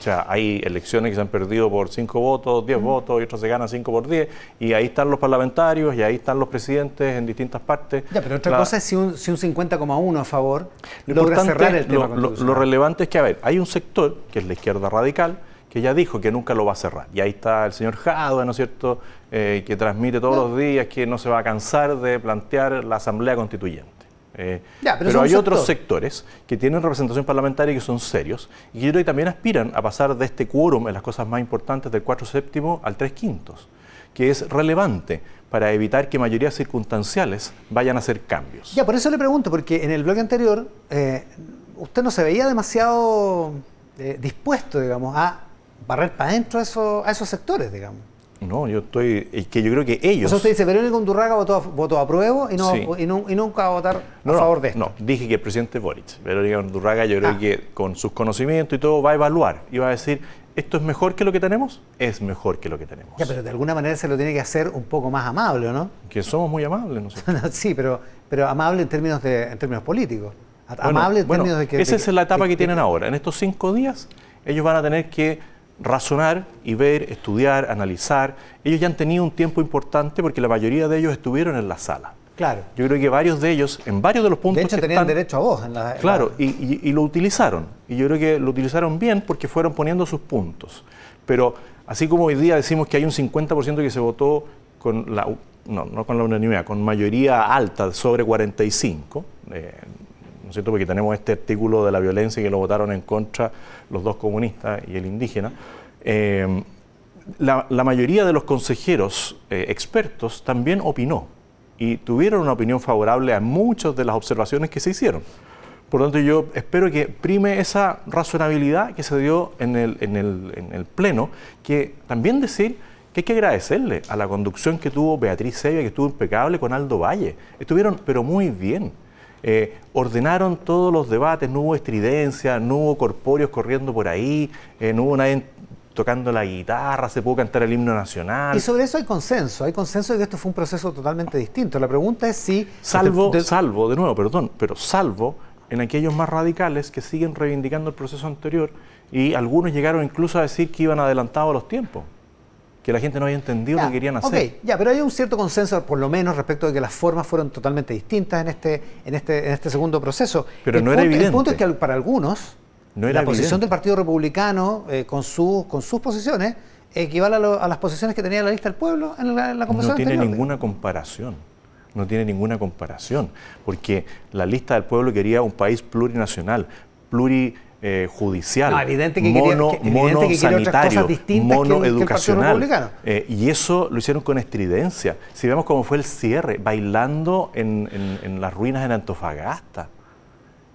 [0.00, 3.38] O sea, hay elecciones que se han perdido por 5 votos, 10 votos, y otras
[3.38, 7.18] se ganan 5 por 10, y ahí están los parlamentarios, y ahí están los presidentes
[7.18, 8.04] en distintas partes.
[8.10, 10.70] Ya, pero otra cosa es si un, si un 50,1 a favor
[11.04, 14.38] logra cerrar el tema lo, lo, relevante es que, a ver, hay un sector, que
[14.38, 15.36] es la izquierda radical,
[15.68, 17.08] que ya dijo que nunca lo va a cerrar.
[17.12, 20.86] Y ahí está el señor Jadwe, ¿no es cierto?, eh, que transmite todos los días
[20.86, 23.99] que no se va a cansar de plantear la Asamblea Constituyente.
[24.42, 24.62] Eh,
[24.98, 28.92] pero, hay otros sectores que tienen representación parlamentaria y que son serios y que yo
[28.92, 32.02] creo que también aspiran a pasar de este quórum en las cosas más importantes del
[32.02, 33.68] 4 séptimo al 3 quintos,
[34.14, 38.74] que es relevante para evitar que mayorías circunstanciales vayan a hacer cambios.
[38.74, 41.26] Ya, por eso le pregunto, porque en el bloque anterior eh,
[41.76, 43.52] usted no se veía demasiado
[43.98, 45.40] eh, dispuesto, digamos, a
[45.86, 48.09] barrer para adentro a esos sectores, digamos.
[48.40, 49.28] No, yo estoy.
[49.32, 50.32] Es que yo creo que ellos.
[50.32, 53.70] O usted dice, Verónica Undurraga votó, votó a prueba y, no, y, nunca va a
[53.70, 54.78] votar a favor de esto.
[54.78, 56.22] No, dije que el presidente Boric.
[56.24, 57.38] Verónica Undurraga, yo creo ah.
[57.38, 60.22] que con sus conocimientos y todo va a evaluar y va a decir,
[60.56, 61.82] ¿esto es mejor que lo que tenemos?
[61.98, 63.14] Es mejor que lo que tenemos.
[63.18, 65.90] Ya, pero de alguna manera se lo tiene que hacer un poco más amable, ¿no?
[66.08, 67.22] Que somos muy amables, no sé.
[67.50, 70.32] sí, pero, pero amable en términos, de, en términos políticos.
[70.78, 71.80] Amable en términos de que.
[71.80, 73.08] Esa es la etapa que tienen ahora.
[73.08, 74.08] En estos cinco días,
[74.44, 75.38] ellos van a tener que
[75.80, 78.36] razonar y ver, estudiar, analizar.
[78.64, 81.78] Ellos ya han tenido un tiempo importante porque la mayoría de ellos estuvieron en la
[81.78, 82.14] sala.
[82.36, 82.62] Claro.
[82.74, 84.62] Yo creo que varios de ellos, en varios de los puntos.
[84.62, 85.94] De hecho, tenían derecho a voz en la.
[85.96, 87.66] claro, Y, lo utilizaron.
[87.86, 90.82] Y yo creo que lo utilizaron bien porque fueron poniendo sus puntos.
[91.26, 91.54] Pero
[91.86, 94.46] así como hoy día decimos que hay un 50% que se votó
[94.78, 95.28] con la.
[95.66, 99.24] No, no con la unanimidad, con mayoría alta sobre 45.
[99.52, 99.72] Eh,
[100.50, 100.72] ¿No cierto?
[100.72, 103.52] Porque tenemos este artículo de la violencia que lo votaron en contra
[103.88, 105.52] los dos comunistas y el indígena.
[106.02, 106.64] Eh,
[107.38, 111.28] la, mayoría de los consejeros eh, expertos también opinó
[111.78, 115.22] y tuvieron una opinión favorable a muchas de las observaciones que se hicieron.
[115.88, 120.16] Por lo tanto, yo espero que prime esa razonabilidad que se dio en el, en
[120.16, 121.30] el, en el Pleno,
[121.62, 122.76] que también decir
[123.12, 126.72] que hay que agradecerle a la conducción que tuvo Beatriz Sevilla, que estuvo impecable con
[126.72, 127.36] Aldo Valle.
[127.60, 128.90] Estuvieron, pero muy bien.
[129.42, 134.92] Eh, ordenaron todos los debates, no hubo estridencia, no hubo corpóreos corriendo por ahí, eh,
[134.92, 135.44] no hubo nadie
[135.94, 138.56] tocando la guitarra, se pudo cantar el himno nacional.
[138.56, 141.78] Y sobre eso hay consenso, hay consenso de que esto fue un proceso totalmente distinto.
[141.78, 142.68] La pregunta es si...
[142.80, 145.36] Salvo, salvo, de nuevo, perdón, pero salvo
[145.68, 148.70] en aquellos más radicales que siguen reivindicando el proceso anterior
[149.12, 152.04] y algunos llegaron incluso a decir que iban adelantados los tiempos
[152.82, 154.48] que la gente no había entendido lo que querían hacer.
[154.48, 157.26] Ok, ya, pero hay un cierto consenso, por lo menos, respecto de que las formas
[157.26, 160.46] fueron totalmente distintas en este, en este, en este segundo proceso.
[160.64, 161.26] Pero no era evidente.
[161.26, 162.56] El punto es que para algunos
[162.94, 166.56] la posición del Partido Republicano eh, con, su, con sus posiciones
[166.94, 170.16] equivale a, las posiciones que tenía la lista del pueblo en la, en No tiene
[170.16, 171.36] ninguna comparación.
[171.94, 173.30] No tiene ninguna comparación.
[173.64, 176.66] Porque la lista del pueblo quería un país plurinacional,
[177.80, 178.72] plurijudicial,
[179.22, 181.08] mono, mono sanitario,
[181.42, 182.90] mono educacional.
[183.04, 185.16] Eh, y eso lo hicieron con estridencia.
[185.32, 187.88] Si vemos cómo fue el cierre, bailando en,
[188.22, 189.88] en las ruinas en Antofagasta.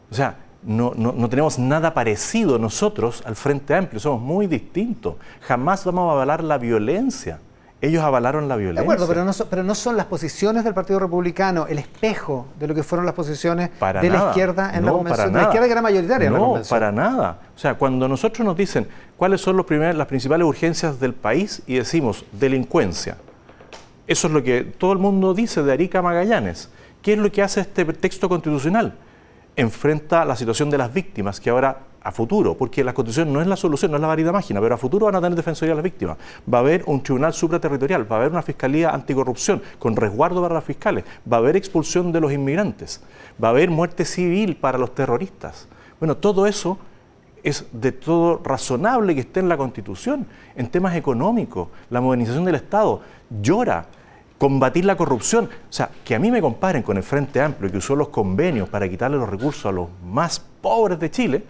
[0.10, 5.16] O sea, no, no, tenemos nada parecido nosotros al Frente Amplio, somos muy distintos.
[5.42, 7.40] Jamás vamos a avalar la violencia.
[7.86, 8.82] Ellos avalaron la violencia.
[8.82, 12.48] De acuerdo, pero no, son, pero no son las posiciones del Partido Republicano el espejo
[12.60, 13.70] de lo que fueron las posiciones
[14.02, 15.34] de la izquierda en la convención.
[15.34, 16.80] la izquierda que era mayoritaria no, en la convención.
[16.80, 17.40] para nada.
[17.56, 21.76] O sea, cuando nosotros nos dicen cuáles son los las principales urgencias del país y
[21.76, 23.18] decimos delincuencia,
[24.08, 26.70] eso es lo que todo el mundo dice de Arica Magallanes
[27.06, 28.96] ¿Qué es lo que hace este texto constitucional?
[29.56, 33.48] Enfrenta la situación de las víctimas, que ahora a futuro, porque la constitución no es
[33.48, 35.78] la solución, no es la varita mágica, pero a futuro van a tener defensoría de
[35.78, 36.18] las víctimas.
[36.52, 40.54] Va a haber un tribunal supraterritorial, va a haber una fiscalía anticorrupción con resguardo para
[40.54, 43.02] las fiscales, va a haber expulsión de los inmigrantes,
[43.44, 45.68] va a haber muerte civil para los terroristas.
[46.00, 46.78] Bueno, todo eso
[47.42, 52.56] es de todo razonable que esté en la Constitución, en temas económicos, la modernización del
[52.56, 53.02] Estado.
[53.42, 53.88] Llora
[54.46, 55.46] combatir la corrupción.
[55.46, 58.70] O sea, que a mí me comparen con el Frente Amplio que usó los convenios
[58.70, 61.44] para quitarle los recursos a los más pobres de Chile,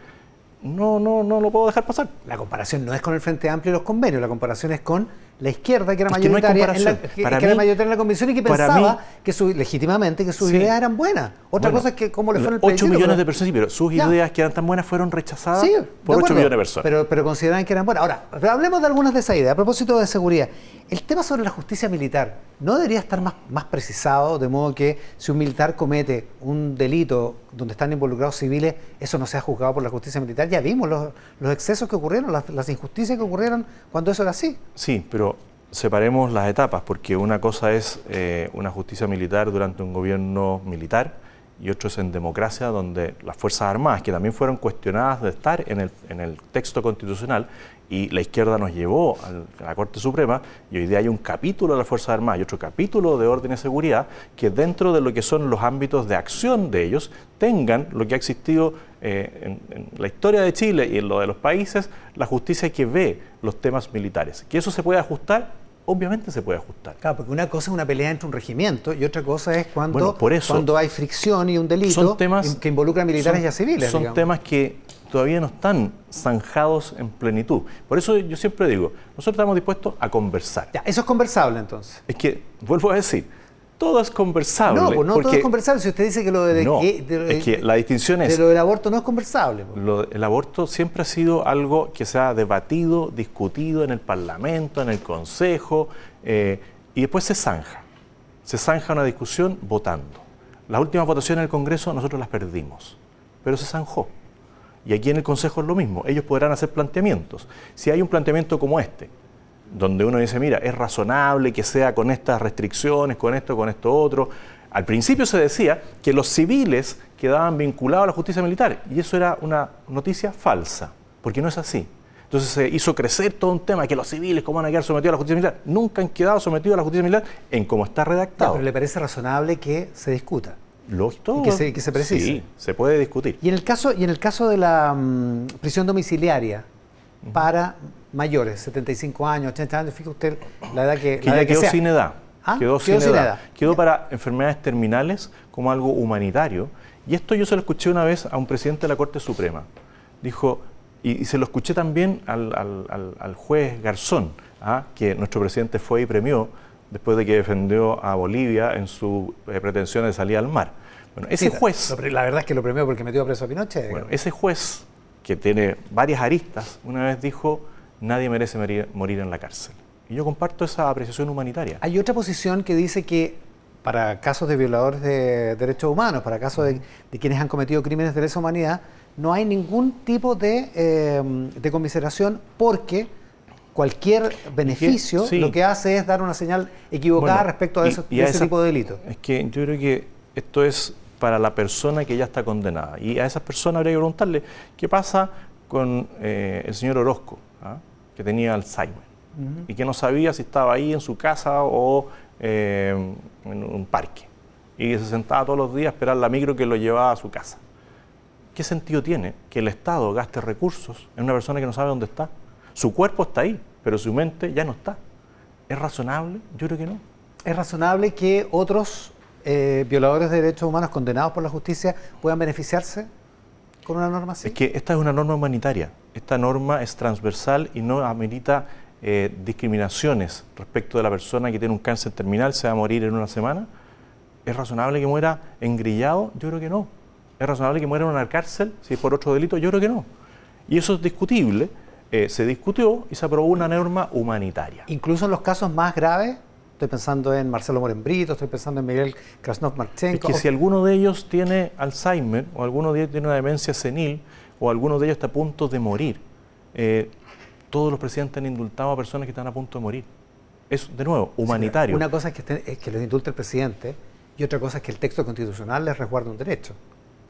[0.63, 2.07] no, no, no lo puedo dejar pasar.
[2.25, 5.09] La comparación no es con el Frente Amplio y los convenios, la comparación es con
[5.39, 8.41] la izquierda que era mayoritaria, en, la, que, era mayoritaria en la convención y que
[8.41, 11.31] pensaba que su, legítimamente que sus ideas eran buenas.
[11.49, 14.31] Otra cosa es que cómo le fueron el 8 millones de personas, pero sus ideas
[14.31, 15.67] que eran tan buenas fueron rechazadas
[16.05, 16.83] por 8 millones de personas.
[16.83, 18.01] Pero, pero consideraban que eran buenas.
[18.01, 19.51] Ahora, hablemos de algunas de esas ideas.
[19.51, 20.47] A propósito de seguridad,
[20.89, 24.99] el tema sobre la justicia militar no debería estar más, más precisado, de modo que
[25.17, 29.83] si un militar comete un delito donde están involucrados civiles, eso no sea juzgado por
[29.83, 30.47] la justicia militar.
[30.47, 34.31] Ya vimos los, los excesos que ocurrieron, las, las injusticias que ocurrieron cuando eso era
[34.31, 34.57] así.
[34.75, 35.24] Sí, pero
[35.75, 41.15] separemos las etapas, porque una cosa es eh, una justicia militar durante un gobierno militar
[41.61, 45.63] y otro es en democracia, donde las Fuerzas Armadas, que también fueron cuestionadas de estar
[45.67, 47.47] en el, en el texto constitucional,
[47.89, 49.17] y la izquierda nos llevó
[49.59, 52.43] a la Corte Suprema, y hoy día hay un capítulo de las Fuerzas Armadas y
[52.43, 56.15] otro capítulo de orden y seguridad, que dentro de lo que son los ámbitos de
[56.15, 60.89] acción de ellos, tengan lo que ha existido eh, en, en, la historia de Chile
[60.91, 64.45] y en lo de los países, la justicia que ve los temas militares.
[64.49, 66.95] Que eso se puede ajustar obviamente se puede ajustar.
[66.95, 70.17] Claro, porque una cosa es una pelea entre un regimiento y otra cosa es cuando,
[70.47, 73.91] cuando hay fricción y un delito que involucra militares y a civiles.
[73.91, 74.77] Son temas que
[75.11, 77.61] todavía no están zanjados en plenitud.
[77.87, 80.69] Por eso yo siempre digo, nosotros estamos dispuestos a conversar.
[80.73, 82.01] Ya, eso es conversable entonces.
[82.07, 83.27] Es que, vuelvo a decir,
[83.77, 84.81] todo es conversable.
[84.81, 85.81] No, pues no todo es conversable.
[85.81, 88.37] Si usted dice que lo de, no, es que la distinción es.
[88.37, 89.65] De lo del aborto no es conversable.
[89.75, 94.81] Lo, el aborto siempre ha sido algo que se ha debatido, discutido en el Parlamento,
[94.81, 95.89] en el Consejo,
[96.23, 96.59] eh,
[96.93, 97.83] y después se zanja.
[98.43, 100.23] Se zanja una discusión votando.
[100.67, 102.97] Las últimas votaciones en el Congreso nosotros las perdimos,
[103.43, 104.07] pero se zanjó.
[104.85, 106.03] Y aquí en el Consejo es lo mismo.
[106.05, 107.47] Ellos podrán hacer planteamientos.
[107.73, 109.09] Si hay un planteamiento como este,
[109.77, 113.93] donde uno dice, mira, es razonable que sea con estas restricciones, con esto, con esto
[113.93, 114.29] otro.
[114.71, 119.17] Al principio se decía que los civiles quedaban vinculados a la justicia militar y eso
[119.17, 121.85] era una noticia falsa, porque no es así.
[122.23, 125.09] Entonces se hizo crecer todo un tema que los civiles, ¿cómo van a quedar sometidos
[125.09, 125.59] a la justicia militar?
[125.65, 128.53] Nunca han quedado sometidos a la justicia militar en cómo está redactado.
[128.53, 130.55] pero le parece razonable que se discuta.
[130.89, 131.43] Lógico.
[131.43, 132.25] Que se, que se precise.
[132.25, 133.37] Sí, se puede discutir.
[133.41, 136.63] Y en el caso, y en el caso de la mm, prisión domiciliaria
[137.33, 137.75] para
[138.15, 140.37] mayores, 75 años, 80 años, fíjate usted
[140.73, 142.13] la edad que, que ya quedó sin edad.
[142.43, 142.57] ¿Ah?
[142.59, 143.39] Quedó, sin, edad.
[143.55, 146.69] Quedó para enfermedades terminales como algo humanitario.
[147.07, 149.63] Y esto yo se lo escuché una vez a un presidente de la Corte Suprema.
[150.21, 150.61] Dijo,
[151.01, 154.83] y, se lo escuché también al, al, al, juez Garzón, ¿ah?
[154.93, 156.49] que nuestro presidente fue y premió
[156.91, 160.71] después de que defendió a Bolivia en su eh, pretensión de salir al mar.
[161.15, 161.95] Bueno, ese juez...
[162.11, 163.89] La, verdad es que lo premió porque metió preso a Pinochet.
[163.89, 164.85] Bueno, ese juez,
[165.23, 167.61] que tiene varias aristas, una vez dijo
[168.05, 168.57] nadie merece
[168.93, 169.73] morir, en la cárcel.
[170.09, 171.77] Y yo comparto esa apreciación humanitaria.
[171.81, 173.35] Hay otra posición que dice que
[173.83, 176.81] para casos de violadores de derechos humanos, para casos de,
[177.19, 178.81] quienes han cometido crímenes de lesa humanidad,
[179.17, 183.07] no hay ningún tipo de, eh, conmiseración porque
[183.73, 188.67] cualquier beneficio lo que hace es dar una señal equivocada respecto a, ese tipo de
[188.67, 188.99] delitos.
[189.07, 192.99] Es que yo creo que esto es para la persona que ya está condenada.
[192.99, 194.43] Y a esa persona habría que preguntarle
[194.77, 195.29] qué pasa
[195.67, 197.39] con eh, el señor Orozco.
[197.61, 197.77] ¿ah?
[198.15, 199.15] Que tenía Alzheimer
[199.67, 202.07] y que no sabía si estaba ahí en su casa o
[202.39, 202.95] eh,
[203.43, 204.27] en un parque
[204.77, 207.15] y que se sentaba todos los días a esperar la micro que lo llevaba a
[207.15, 207.57] su casa.
[208.53, 212.05] ¿Qué sentido tiene que el Estado gaste recursos en una persona que no sabe dónde
[212.05, 212.29] está?
[212.73, 214.97] Su cuerpo está ahí, pero su mente ya no está.
[215.67, 216.39] ¿Es razonable?
[216.57, 216.99] Yo creo que no.
[217.43, 219.11] ¿Es razonable que otros
[219.43, 223.07] eh, violadores de derechos humanos condenados por la justicia puedan beneficiarse
[223.85, 224.49] con una norma así?
[224.49, 228.67] Es que esta es una norma humanitaria esta norma es transversal y no amerita
[229.01, 233.03] eh, discriminaciones respecto de la persona que tiene un cáncer terminal, se va a morir
[233.03, 233.67] en una semana.
[234.45, 236.31] ¿Es razonable que muera engrillado?
[236.39, 236.87] Yo creo que no.
[237.37, 239.57] ¿Es razonable que muera en una cárcel si es por otro delito?
[239.57, 240.05] Yo creo que no.
[240.69, 241.69] Y eso es discutible.
[242.11, 244.85] Eh, se discutió y se aprobó una norma humanitaria.
[244.87, 246.37] Incluso en los casos más graves,
[246.75, 250.27] estoy pensando en Marcelo Morenbrito, estoy pensando en Miguel Krasnov Marchenko.
[250.27, 253.73] Es que si alguno de ellos tiene Alzheimer o alguno de ellos tiene una demencia
[253.73, 254.21] senil,
[254.59, 256.19] o algunos de ellos está a punto de morir.
[256.73, 257.09] Eh,
[257.69, 260.03] todos los presidentes han indultado a personas que están a punto de morir.
[260.69, 261.95] Es, de nuevo, humanitario.
[261.95, 263.95] una cosa es que, es que los indulta el presidente
[264.37, 266.73] y otra cosa es que el texto constitucional les resguarda un derecho.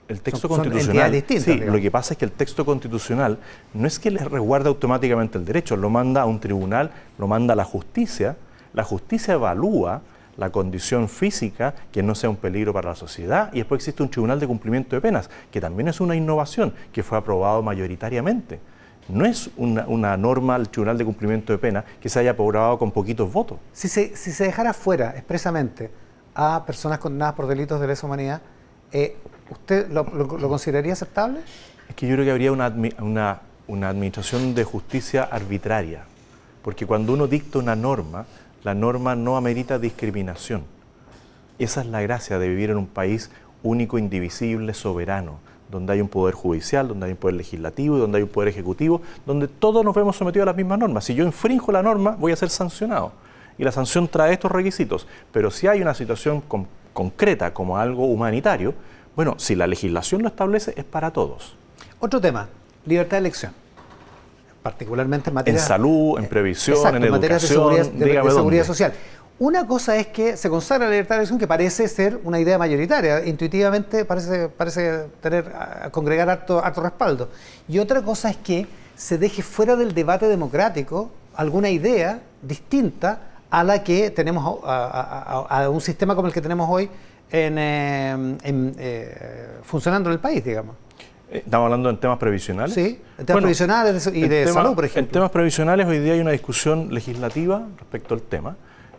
[0.08, 1.24] El texto constitucional.
[1.28, 3.38] sí, lo que pasa es que el texto constitucional
[3.74, 7.54] no es que les resguarde automáticamente el derecho, lo manda a un tribunal, lo manda
[7.54, 8.38] a la justicia.
[8.76, 10.02] La justicia evalúa
[10.36, 14.10] la condición física que no sea un peligro para la sociedad y después existe un
[14.10, 18.60] tribunal de cumplimiento de penas, que también es una innovación que fue aprobado mayoritariamente.
[19.08, 22.92] No es una, norma el tribunal de cumplimiento de penas que se haya aprobado con
[22.92, 23.60] poquitos votos.
[23.72, 25.90] Si se, si se dejara fuera expresamente
[26.34, 28.42] a personas condenadas por delitos de lesa humanidad,
[28.92, 29.16] eh,
[29.50, 30.06] ¿usted lo,
[30.50, 31.40] consideraría aceptable?
[31.88, 32.68] Es que yo creo que habría una,
[33.00, 36.04] una, una administración de justicia arbitraria,
[36.62, 38.26] porque cuando uno dicta una norma,
[38.66, 40.64] la norma no amerita discriminación.
[41.60, 43.30] Esa es la gracia de vivir en un país
[43.62, 45.38] único, indivisible, soberano,
[45.70, 48.50] donde hay un poder judicial, donde hay un poder legislativo y donde hay un poder
[48.50, 51.06] ejecutivo, donde todos nos vemos sometidos a las mismas normas.
[51.06, 53.12] Si yo infringo la norma, voy a ser sancionado.
[53.60, 55.08] Y la sanción trae estos requisitos.
[55.32, 56.42] Pero si hay una situación
[56.92, 58.74] concreta como algo humanitario,
[59.16, 61.56] bueno, si la legislación lo establece, es para todos.
[62.00, 62.50] Otro tema,
[62.84, 63.65] libertad de elección
[64.66, 65.60] particularmente en materia...
[65.60, 68.94] En salud, en previsión, en, educación, de seguridad, social.
[69.38, 72.58] Una cosa es que se consagra la libertad de elección, que parece ser una idea
[72.58, 75.54] mayoritaria, intuitivamente parece, parece tener,
[75.92, 77.30] congregar harto, respaldo.
[77.68, 83.20] Y otra cosa es que se deje fuera del debate democrático alguna idea distinta
[83.52, 86.90] a la que tenemos, a, un sistema como el que tenemos hoy
[87.30, 88.38] en, eh,
[88.80, 90.76] eh, funcionando en el país, digamos.
[91.30, 92.74] Eh, estamos hablando en temas previsionales.
[92.74, 95.08] Sí, en temas previsionales y de salud, por ejemplo.
[95.08, 98.56] En temas previsionales hoy día hay una discusión legislativa respecto al tema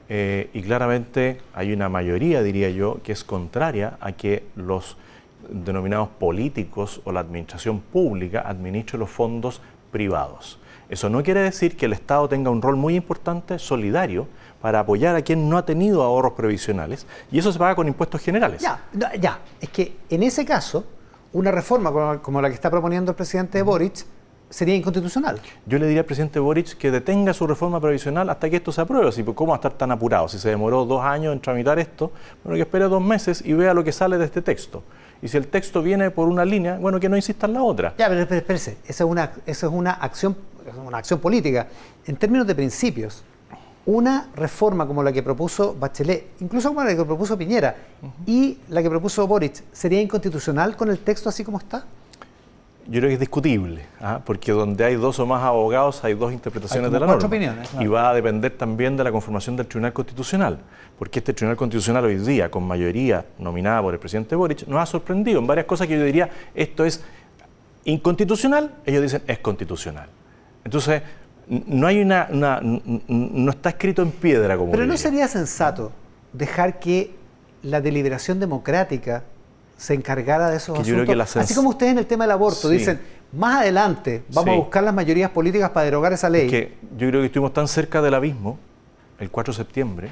[0.09, 4.97] eh, y claramente hay una mayoría, diría yo, que es contraria a que los
[5.49, 9.61] denominados políticos o la administración pública administre los fondos
[9.93, 10.59] privados.
[10.89, 14.29] Eso no quiere decir que el Estado tenga un rol muy importante, solidario,
[14.61, 18.21] para apoyar a quien no ha tenido ahorros previsionales y eso se paga con impuestos
[18.21, 18.63] generales.
[18.63, 18.81] Ya,
[19.21, 20.85] ya, es que en ese caso
[21.33, 24.05] una reforma como, la que está proponiendo el presidente Boric
[24.49, 25.41] sería inconstitucional.
[25.67, 28.81] Yo le diría al presidente Boric que detenga su reforma previsional hasta que esto se
[28.81, 29.09] apruebe.
[29.09, 30.29] Así, ¿Cómo va a estar tan apurado?
[30.29, 32.13] Si se demoró dos años en tramitar esto,
[32.45, 34.83] bueno, que espere dos meses y vea lo que sale de este texto.
[35.23, 37.95] Y si el texto viene por una línea, bueno, que no insista en la otra.
[37.99, 40.37] Ya, pero espérese, esa es una, esa es una, acción,
[40.85, 41.67] una acción política.
[42.07, 43.25] En términos de principios,
[43.87, 47.77] una reforma como la que propuso Bachelet, incluso como la que propuso Piñera
[48.27, 51.85] y la que propuso Boric, ¿sería inconstitucional con el texto así como está?
[52.89, 54.21] Yo creo que es discutible, ¿ah?
[54.25, 57.27] porque donde hay dos o más abogados hay dos interpretaciones de la norma.
[57.27, 60.59] Opiniones, Y va a depender también de la conformación del Tribunal Constitucional,
[60.97, 64.87] porque este Tribunal Constitucional hoy día, con mayoría nominada por el presidente Boric, nos ha
[64.87, 67.03] sorprendido en varias cosas que yo diría, esto es
[67.85, 70.09] inconstitucional, ellos dicen es constitucional.
[70.65, 71.03] Entonces,
[71.49, 75.93] no hay una, no está escrito en piedra como pero no sería sensato
[76.33, 77.15] dejar que
[77.63, 79.23] la deliberación democrática
[79.77, 81.37] se encargara de esos asuntos.
[81.37, 83.01] así como ustedes en el tema del aborto dicen
[83.33, 87.21] más adelante vamos a buscar las mayorías políticas para derogar esa ley que yo creo
[87.21, 88.59] que estuvimos tan cerca del abismo
[89.21, 90.09] el 4 de septiembre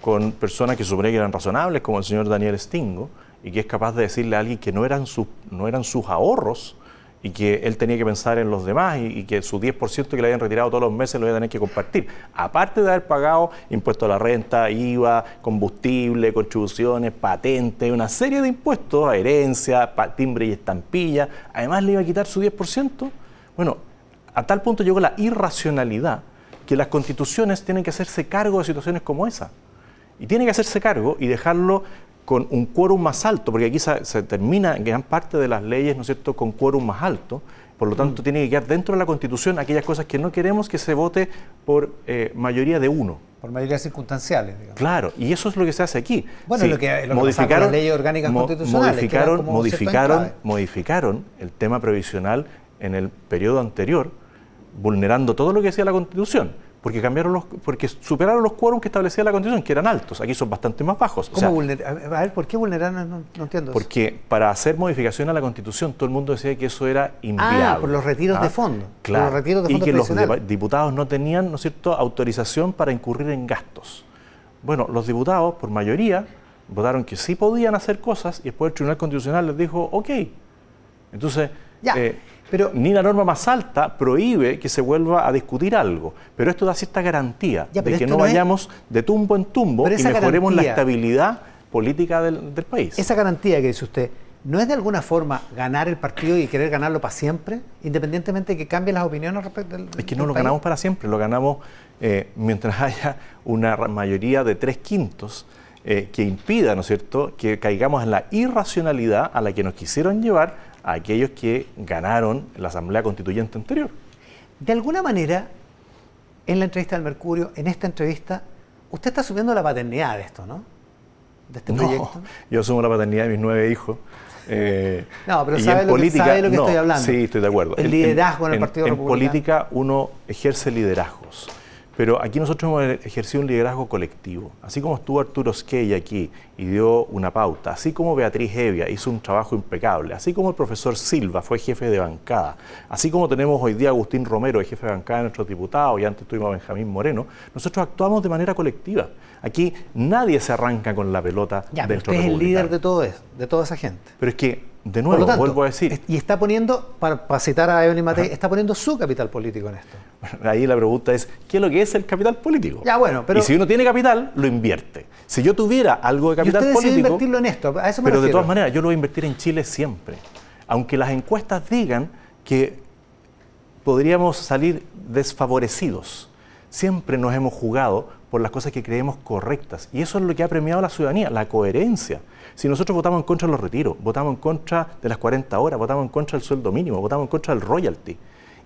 [0.00, 3.10] con personas que supone que eran razonables como el señor Daniel Stingo
[3.44, 6.06] y que es capaz de decirle a alguien que no eran sus no eran sus
[6.06, 6.76] ahorros
[7.22, 10.24] y que él tenía que pensar en los demás y, que su 10% que le
[10.24, 12.08] habían retirado todos los meses lo iba a tener que compartir.
[12.34, 18.48] Aparte de haber pagado impuestos a la renta, IVA, combustible, contribuciones, patentes, una serie de
[18.48, 23.10] impuestos, a herencia, timbre y estampilla, además le iba a quitar su 10%.
[23.56, 23.76] Bueno,
[24.34, 26.22] a tal punto llegó la irracionalidad
[26.66, 29.50] que las constituciones tienen que hacerse cargo de situaciones como esa.
[30.18, 31.84] Y tienen que hacerse cargo y dejarlo
[32.24, 36.02] con un quórum más alto, porque aquí se, termina gran parte de las leyes, ¿no
[36.02, 37.42] es cierto?, con quórum más alto.
[37.78, 38.24] Por lo tanto, mm.
[38.24, 41.28] tiene que quedar dentro de la Constitución aquellas cosas que no queremos que se vote
[41.64, 43.18] por eh, mayoría de uno.
[43.40, 44.78] Por mayoría circunstanciales, digamos.
[44.78, 46.24] Claro, y eso es lo que se hace aquí.
[46.46, 48.94] Bueno, lo que, lo modificaron, las leyes orgánicas constitucionales.
[48.94, 52.46] Modificaron, modificaron, modificaron el tema previsional
[52.78, 54.12] en el periodo anterior,
[54.80, 58.88] vulnerando todo lo que decía la Constitución porque cambiaron los, porque superaron los quórums que
[58.88, 60.20] establecía la Constitución, que eran altos.
[60.20, 61.30] Aquí son bastante más bajos.
[61.30, 63.24] ¿Cómo a ver, ¿por qué vulneraron?
[63.36, 63.70] No, entiendo.
[63.72, 67.64] Porque para hacer modificación a la Constitución, todo el mundo decía que eso era inviable.
[67.64, 68.50] Ah, por los retiros de ¿ah?
[68.50, 68.86] fondo.
[69.02, 69.26] Claro.
[69.26, 72.90] los retiros de fondo y que los diputados no tenían, ¿no es cierto?, autorización para
[72.90, 74.04] incurrir en gastos.
[74.64, 76.26] Bueno, los diputados, por mayoría,
[76.66, 80.10] votaron que sí podían hacer cosas y después el Tribunal Constitucional les dijo, ok.
[81.12, 81.94] Entonces, ya.
[81.96, 82.18] Eh,
[82.52, 86.12] pero, ni la norma más alta prohíbe que se vuelva a discutir algo.
[86.36, 90.54] Pero esto da cierta garantía de que no, vayamos de tumbo en tumbo y mejoremos
[90.54, 92.98] la estabilidad política del, país.
[92.98, 94.10] Esa garantía que dice usted,
[94.44, 98.58] ¿no es de alguna forma ganar el partido y querer ganarlo para siempre, independientemente de
[98.58, 101.56] que cambien las opiniones respecto del Es que no lo ganamos para siempre, lo ganamos
[102.02, 103.16] eh, mientras haya
[103.46, 105.46] una mayoría de tres quintos
[105.84, 109.74] eh, que impida, ¿no es cierto?, que caigamos en la irracionalidad a la que nos
[109.74, 110.54] quisieron llevar
[110.84, 113.90] a aquellos que ganaron la Asamblea Constituyente anterior.
[114.60, 115.48] De alguna manera,
[116.46, 118.42] en la entrevista del Mercurio, en esta entrevista,
[118.92, 120.62] usted está asumiendo la paternidad de esto, ¿no?
[121.48, 122.22] De este proyecto.
[122.50, 123.98] Yo asumo la paternidad de mis nueve hijos.
[124.48, 127.04] Eh, no, pero sabe, lo, política, que, sabe lo que estoy hablando.
[127.04, 127.76] Sí, estoy de acuerdo.
[127.76, 129.14] El liderazgo en, el Partido Republicano.
[129.14, 131.48] En política uno ejerce liderazgos.
[131.96, 134.50] Pero aquí nosotros hemos ejercido un liderazgo colectivo.
[134.62, 139.10] Así como estuvo Arturo Skey aquí y dio una pauta, así como Beatriz Evia hizo
[139.10, 142.56] un trabajo impecable, así como el profesor Silva fue jefe de bancada,
[142.88, 146.00] así como tenemos hoy día a Agustín Romero, de jefe de bancada de nuestros diputados,
[146.00, 149.08] y antes tuvimos a Benjamín Moreno, nosotros actuamos de manera colectiva.
[149.42, 153.02] Aquí nadie se arranca con la pelota ya, dentro usted es el líder de todo
[153.02, 154.00] eso, de toda esa gente.
[154.18, 156.00] Pero es que de nuevo, vuelvo a decir.
[156.08, 159.96] Y está poniendo, para, citar a Evelyn Matei, está poniendo su capital político en esto.
[160.48, 162.82] ahí la pregunta es, ¿qué es lo que es el capital político?
[162.84, 163.38] Ya, bueno, pero...
[163.38, 165.06] Y si uno tiene capital, lo invierte.
[165.26, 166.98] Si yo tuviera algo de capital y político...
[166.98, 169.24] invertirlo en esto, a eso me Pero de todas maneras, yo lo voy a invertir
[169.24, 170.16] en Chile siempre.
[170.66, 172.10] Aunque las encuestas digan
[172.44, 172.78] que
[173.84, 176.28] podríamos salir desfavorecidos.
[176.70, 179.90] Siempre nos hemos jugado por las cosas que creemos correctas.
[179.92, 182.22] Y eso es lo que ha premiado a la ciudadanía, la coherencia.
[182.54, 185.78] Si nosotros votamos en contra de los retiros, votamos en contra de las 40 horas,
[185.78, 188.16] votamos en contra del sueldo mínimo, votamos en contra del royalty,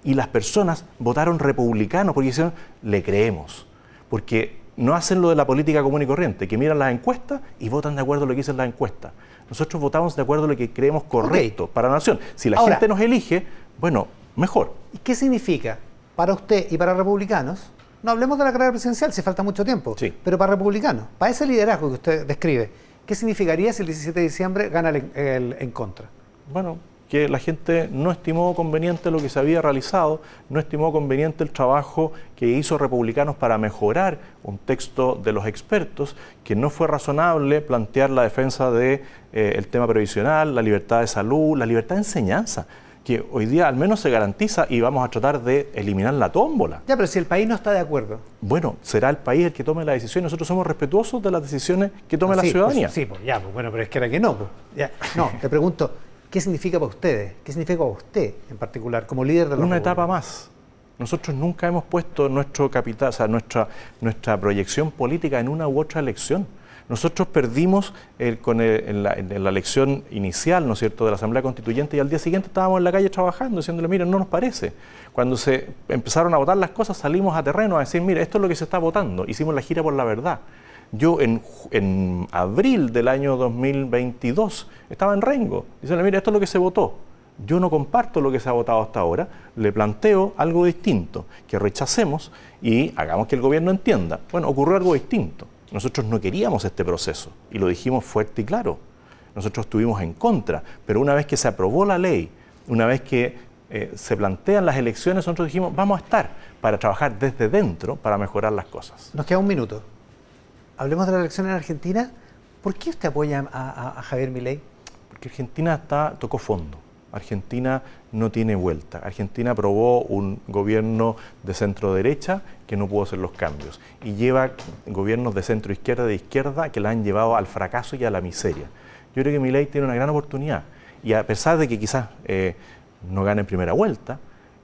[0.04, 2.52] y las personas votaron republicano porque dijeron,
[2.84, 3.66] le creemos,
[4.08, 7.68] porque no hacen lo de la política común y corriente, que miran las encuestas y
[7.68, 9.10] votan de acuerdo a lo que dicen las encuestas.
[9.48, 12.20] Nosotros votamos de acuerdo a lo que creemos correcto para la nación.
[12.36, 13.44] Si la gente nos elige,
[13.80, 14.06] bueno,
[14.36, 14.74] mejor.
[14.92, 15.80] ¿Y qué significa
[16.14, 17.72] para usted y para republicanos?
[18.06, 20.14] No hablemos de la carrera presidencial, si falta mucho tiempo, sí.
[20.24, 22.70] pero para republicanos, para ese liderazgo que usted describe,
[23.06, 26.06] ¿Qué significaría si el 17 de diciembre gana el, en contra?
[26.52, 26.78] Bueno,
[27.08, 31.50] que la gente no estimó conveniente lo que se había realizado, no estimó conveniente el
[31.50, 37.60] trabajo que hizo Republicanos para mejorar un texto de los expertos, que no fue razonable
[37.60, 39.02] plantear la defensa del
[39.32, 42.66] de, eh, tema previsional, la libertad de salud, la libertad de enseñanza
[43.06, 46.82] que hoy día al menos se garantiza y vamos a tratar de eliminar la tómbola.
[46.88, 48.18] Ya, pero si el país no está de acuerdo.
[48.40, 50.24] Bueno, será el país el que tome la decisión.
[50.24, 52.88] Nosotros somos respetuosos de las decisiones que tome la pues, ciudadanía.
[52.88, 54.36] sí, pues ya, pues bueno, pero es que era que no.
[54.36, 54.90] Pues, ya.
[55.14, 55.92] No, te pregunto,
[56.28, 57.34] ¿qué significa para ustedes?
[57.44, 60.50] ¿Qué significa para usted en particular, como líder de la Una etapa más.
[60.98, 63.68] Nosotros nunca hemos puesto nuestro capital, o sea, nuestra,
[64.00, 66.44] nuestra proyección política en una u otra elección.
[66.88, 67.92] Nosotros perdimos
[68.42, 72.20] con en, la, elección inicial, ¿no es cierto?, de la Asamblea Constituyente y al día
[72.20, 74.72] siguiente estábamos en la calle trabajando, diciéndole, miren, no nos parece.
[75.12, 78.42] Cuando se empezaron a votar las cosas, salimos a terreno a decir, mire, esto es
[78.42, 79.24] lo que se está votando.
[79.26, 80.40] Hicimos la gira por la verdad.
[80.92, 86.40] Yo en, en abril del año 2022 estaba en Rengo, diciéndole, mire, esto es lo
[86.40, 86.98] que se votó.
[87.44, 91.58] Yo no comparto lo que se ha votado hasta ahora, le planteo algo distinto, que
[91.58, 92.30] rechacemos
[92.62, 94.20] y hagamos que el gobierno entienda.
[94.30, 95.46] Bueno, ocurrió algo distinto.
[95.72, 98.78] Nosotros no queríamos este proceso y lo dijimos fuerte y claro.
[99.34, 102.30] Nosotros estuvimos en contra, pero una vez que se aprobó la ley,
[102.68, 103.36] una vez que
[103.68, 108.16] eh, se plantean las elecciones, nosotros dijimos, vamos a estar para trabajar desde dentro para
[108.16, 109.10] mejorar las cosas.
[109.12, 109.82] Nos queda un minuto.
[110.78, 112.10] Hablemos de la elección en Argentina.
[112.62, 114.60] ¿Por qué usted apoya a, a Javier Milei?
[115.08, 116.78] Porque Argentina está, tocó fondo.
[117.16, 118.98] Argentina no tiene vuelta.
[118.98, 124.50] Argentina aprobó un gobierno de centro derecha que no pudo hacer los cambios y lleva
[124.86, 128.20] gobiernos de centro izquierda de izquierda que la han llevado al fracaso y a la
[128.20, 128.66] miseria.
[129.14, 130.64] Yo creo que mi ley tiene una gran oportunidad
[131.02, 132.54] y a pesar de que quizás eh,
[133.10, 134.18] no gane en primera vuelta,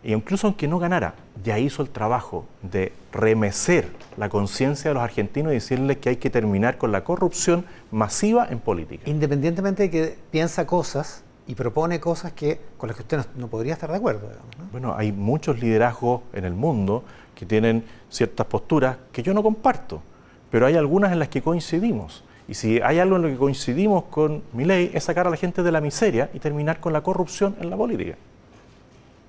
[0.05, 5.03] e incluso aunque no ganara, ya hizo el trabajo de remecer la conciencia de los
[5.03, 9.09] argentinos y decirles que hay que terminar con la corrupción masiva en política.
[9.09, 13.75] Independientemente de que piensa cosas y propone cosas que, con las que usted no, podría
[13.75, 14.29] estar de acuerdo.
[14.71, 20.03] Bueno, hay muchos liderazgos en el mundo que tienen ciertas posturas que yo no comparto,
[20.51, 22.25] pero hay algunas en las que coincidimos.
[22.49, 25.37] Y si hay algo en lo que coincidimos con mi ley es sacar a la
[25.37, 28.17] gente de la miseria y terminar con la corrupción en la política.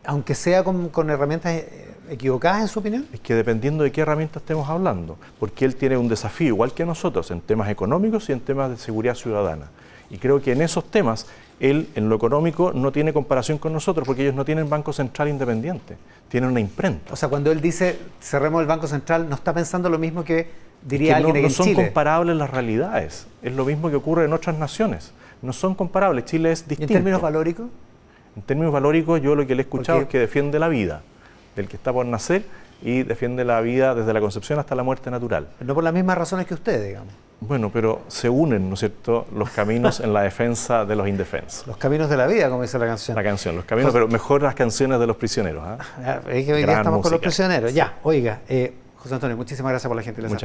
[0.05, 3.07] Aunque sea con, con herramientas eh, equivocadas, en su opinión?
[3.13, 6.85] Es que dependiendo de qué herramientas estemos hablando, porque él tiene un desafío igual que
[6.85, 9.69] nosotros en temas económicos y en temas de seguridad ciudadana.
[10.09, 11.27] Y creo que en esos temas
[11.59, 15.29] él en lo económico no tiene comparación con nosotros porque ellos no tienen banco central
[15.29, 15.97] independiente,
[16.29, 17.13] tienen una imprenta.
[17.13, 20.47] O sea, cuando él dice cerremos el banco central, no está pensando lo mismo que
[20.81, 24.57] diría alguien no, no son comparables las realidades, es lo mismo que ocurre en otras
[24.57, 26.93] naciones, no son comparables, Chile es distinto.
[26.93, 27.67] ¿En términos valóricos?
[28.35, 31.01] En términos valóricos yo lo que le he escuchado es que defiende la vida
[31.55, 32.43] del que está por nacer
[32.81, 35.47] y defiende la vida desde la concepción hasta la muerte natural.
[35.61, 37.13] no por las mismas razones que usted, digamos.
[37.47, 41.67] Bueno, pero se unen, ¿no es cierto?, los caminos en la defensa de los indefensos.
[41.67, 43.15] Los caminos de la vida, como dice la canción.
[43.15, 45.63] La canción, los caminos, pero mejor las canciones de los prisioneros.
[45.65, 46.21] ¿ah?
[46.29, 47.73] Es que hoy día estamos con los prisioneros.
[47.73, 50.21] Ya, oiga, eh, José Antonio, muchísimas gracias por la gente.
[50.21, 50.41] Muchas gracias.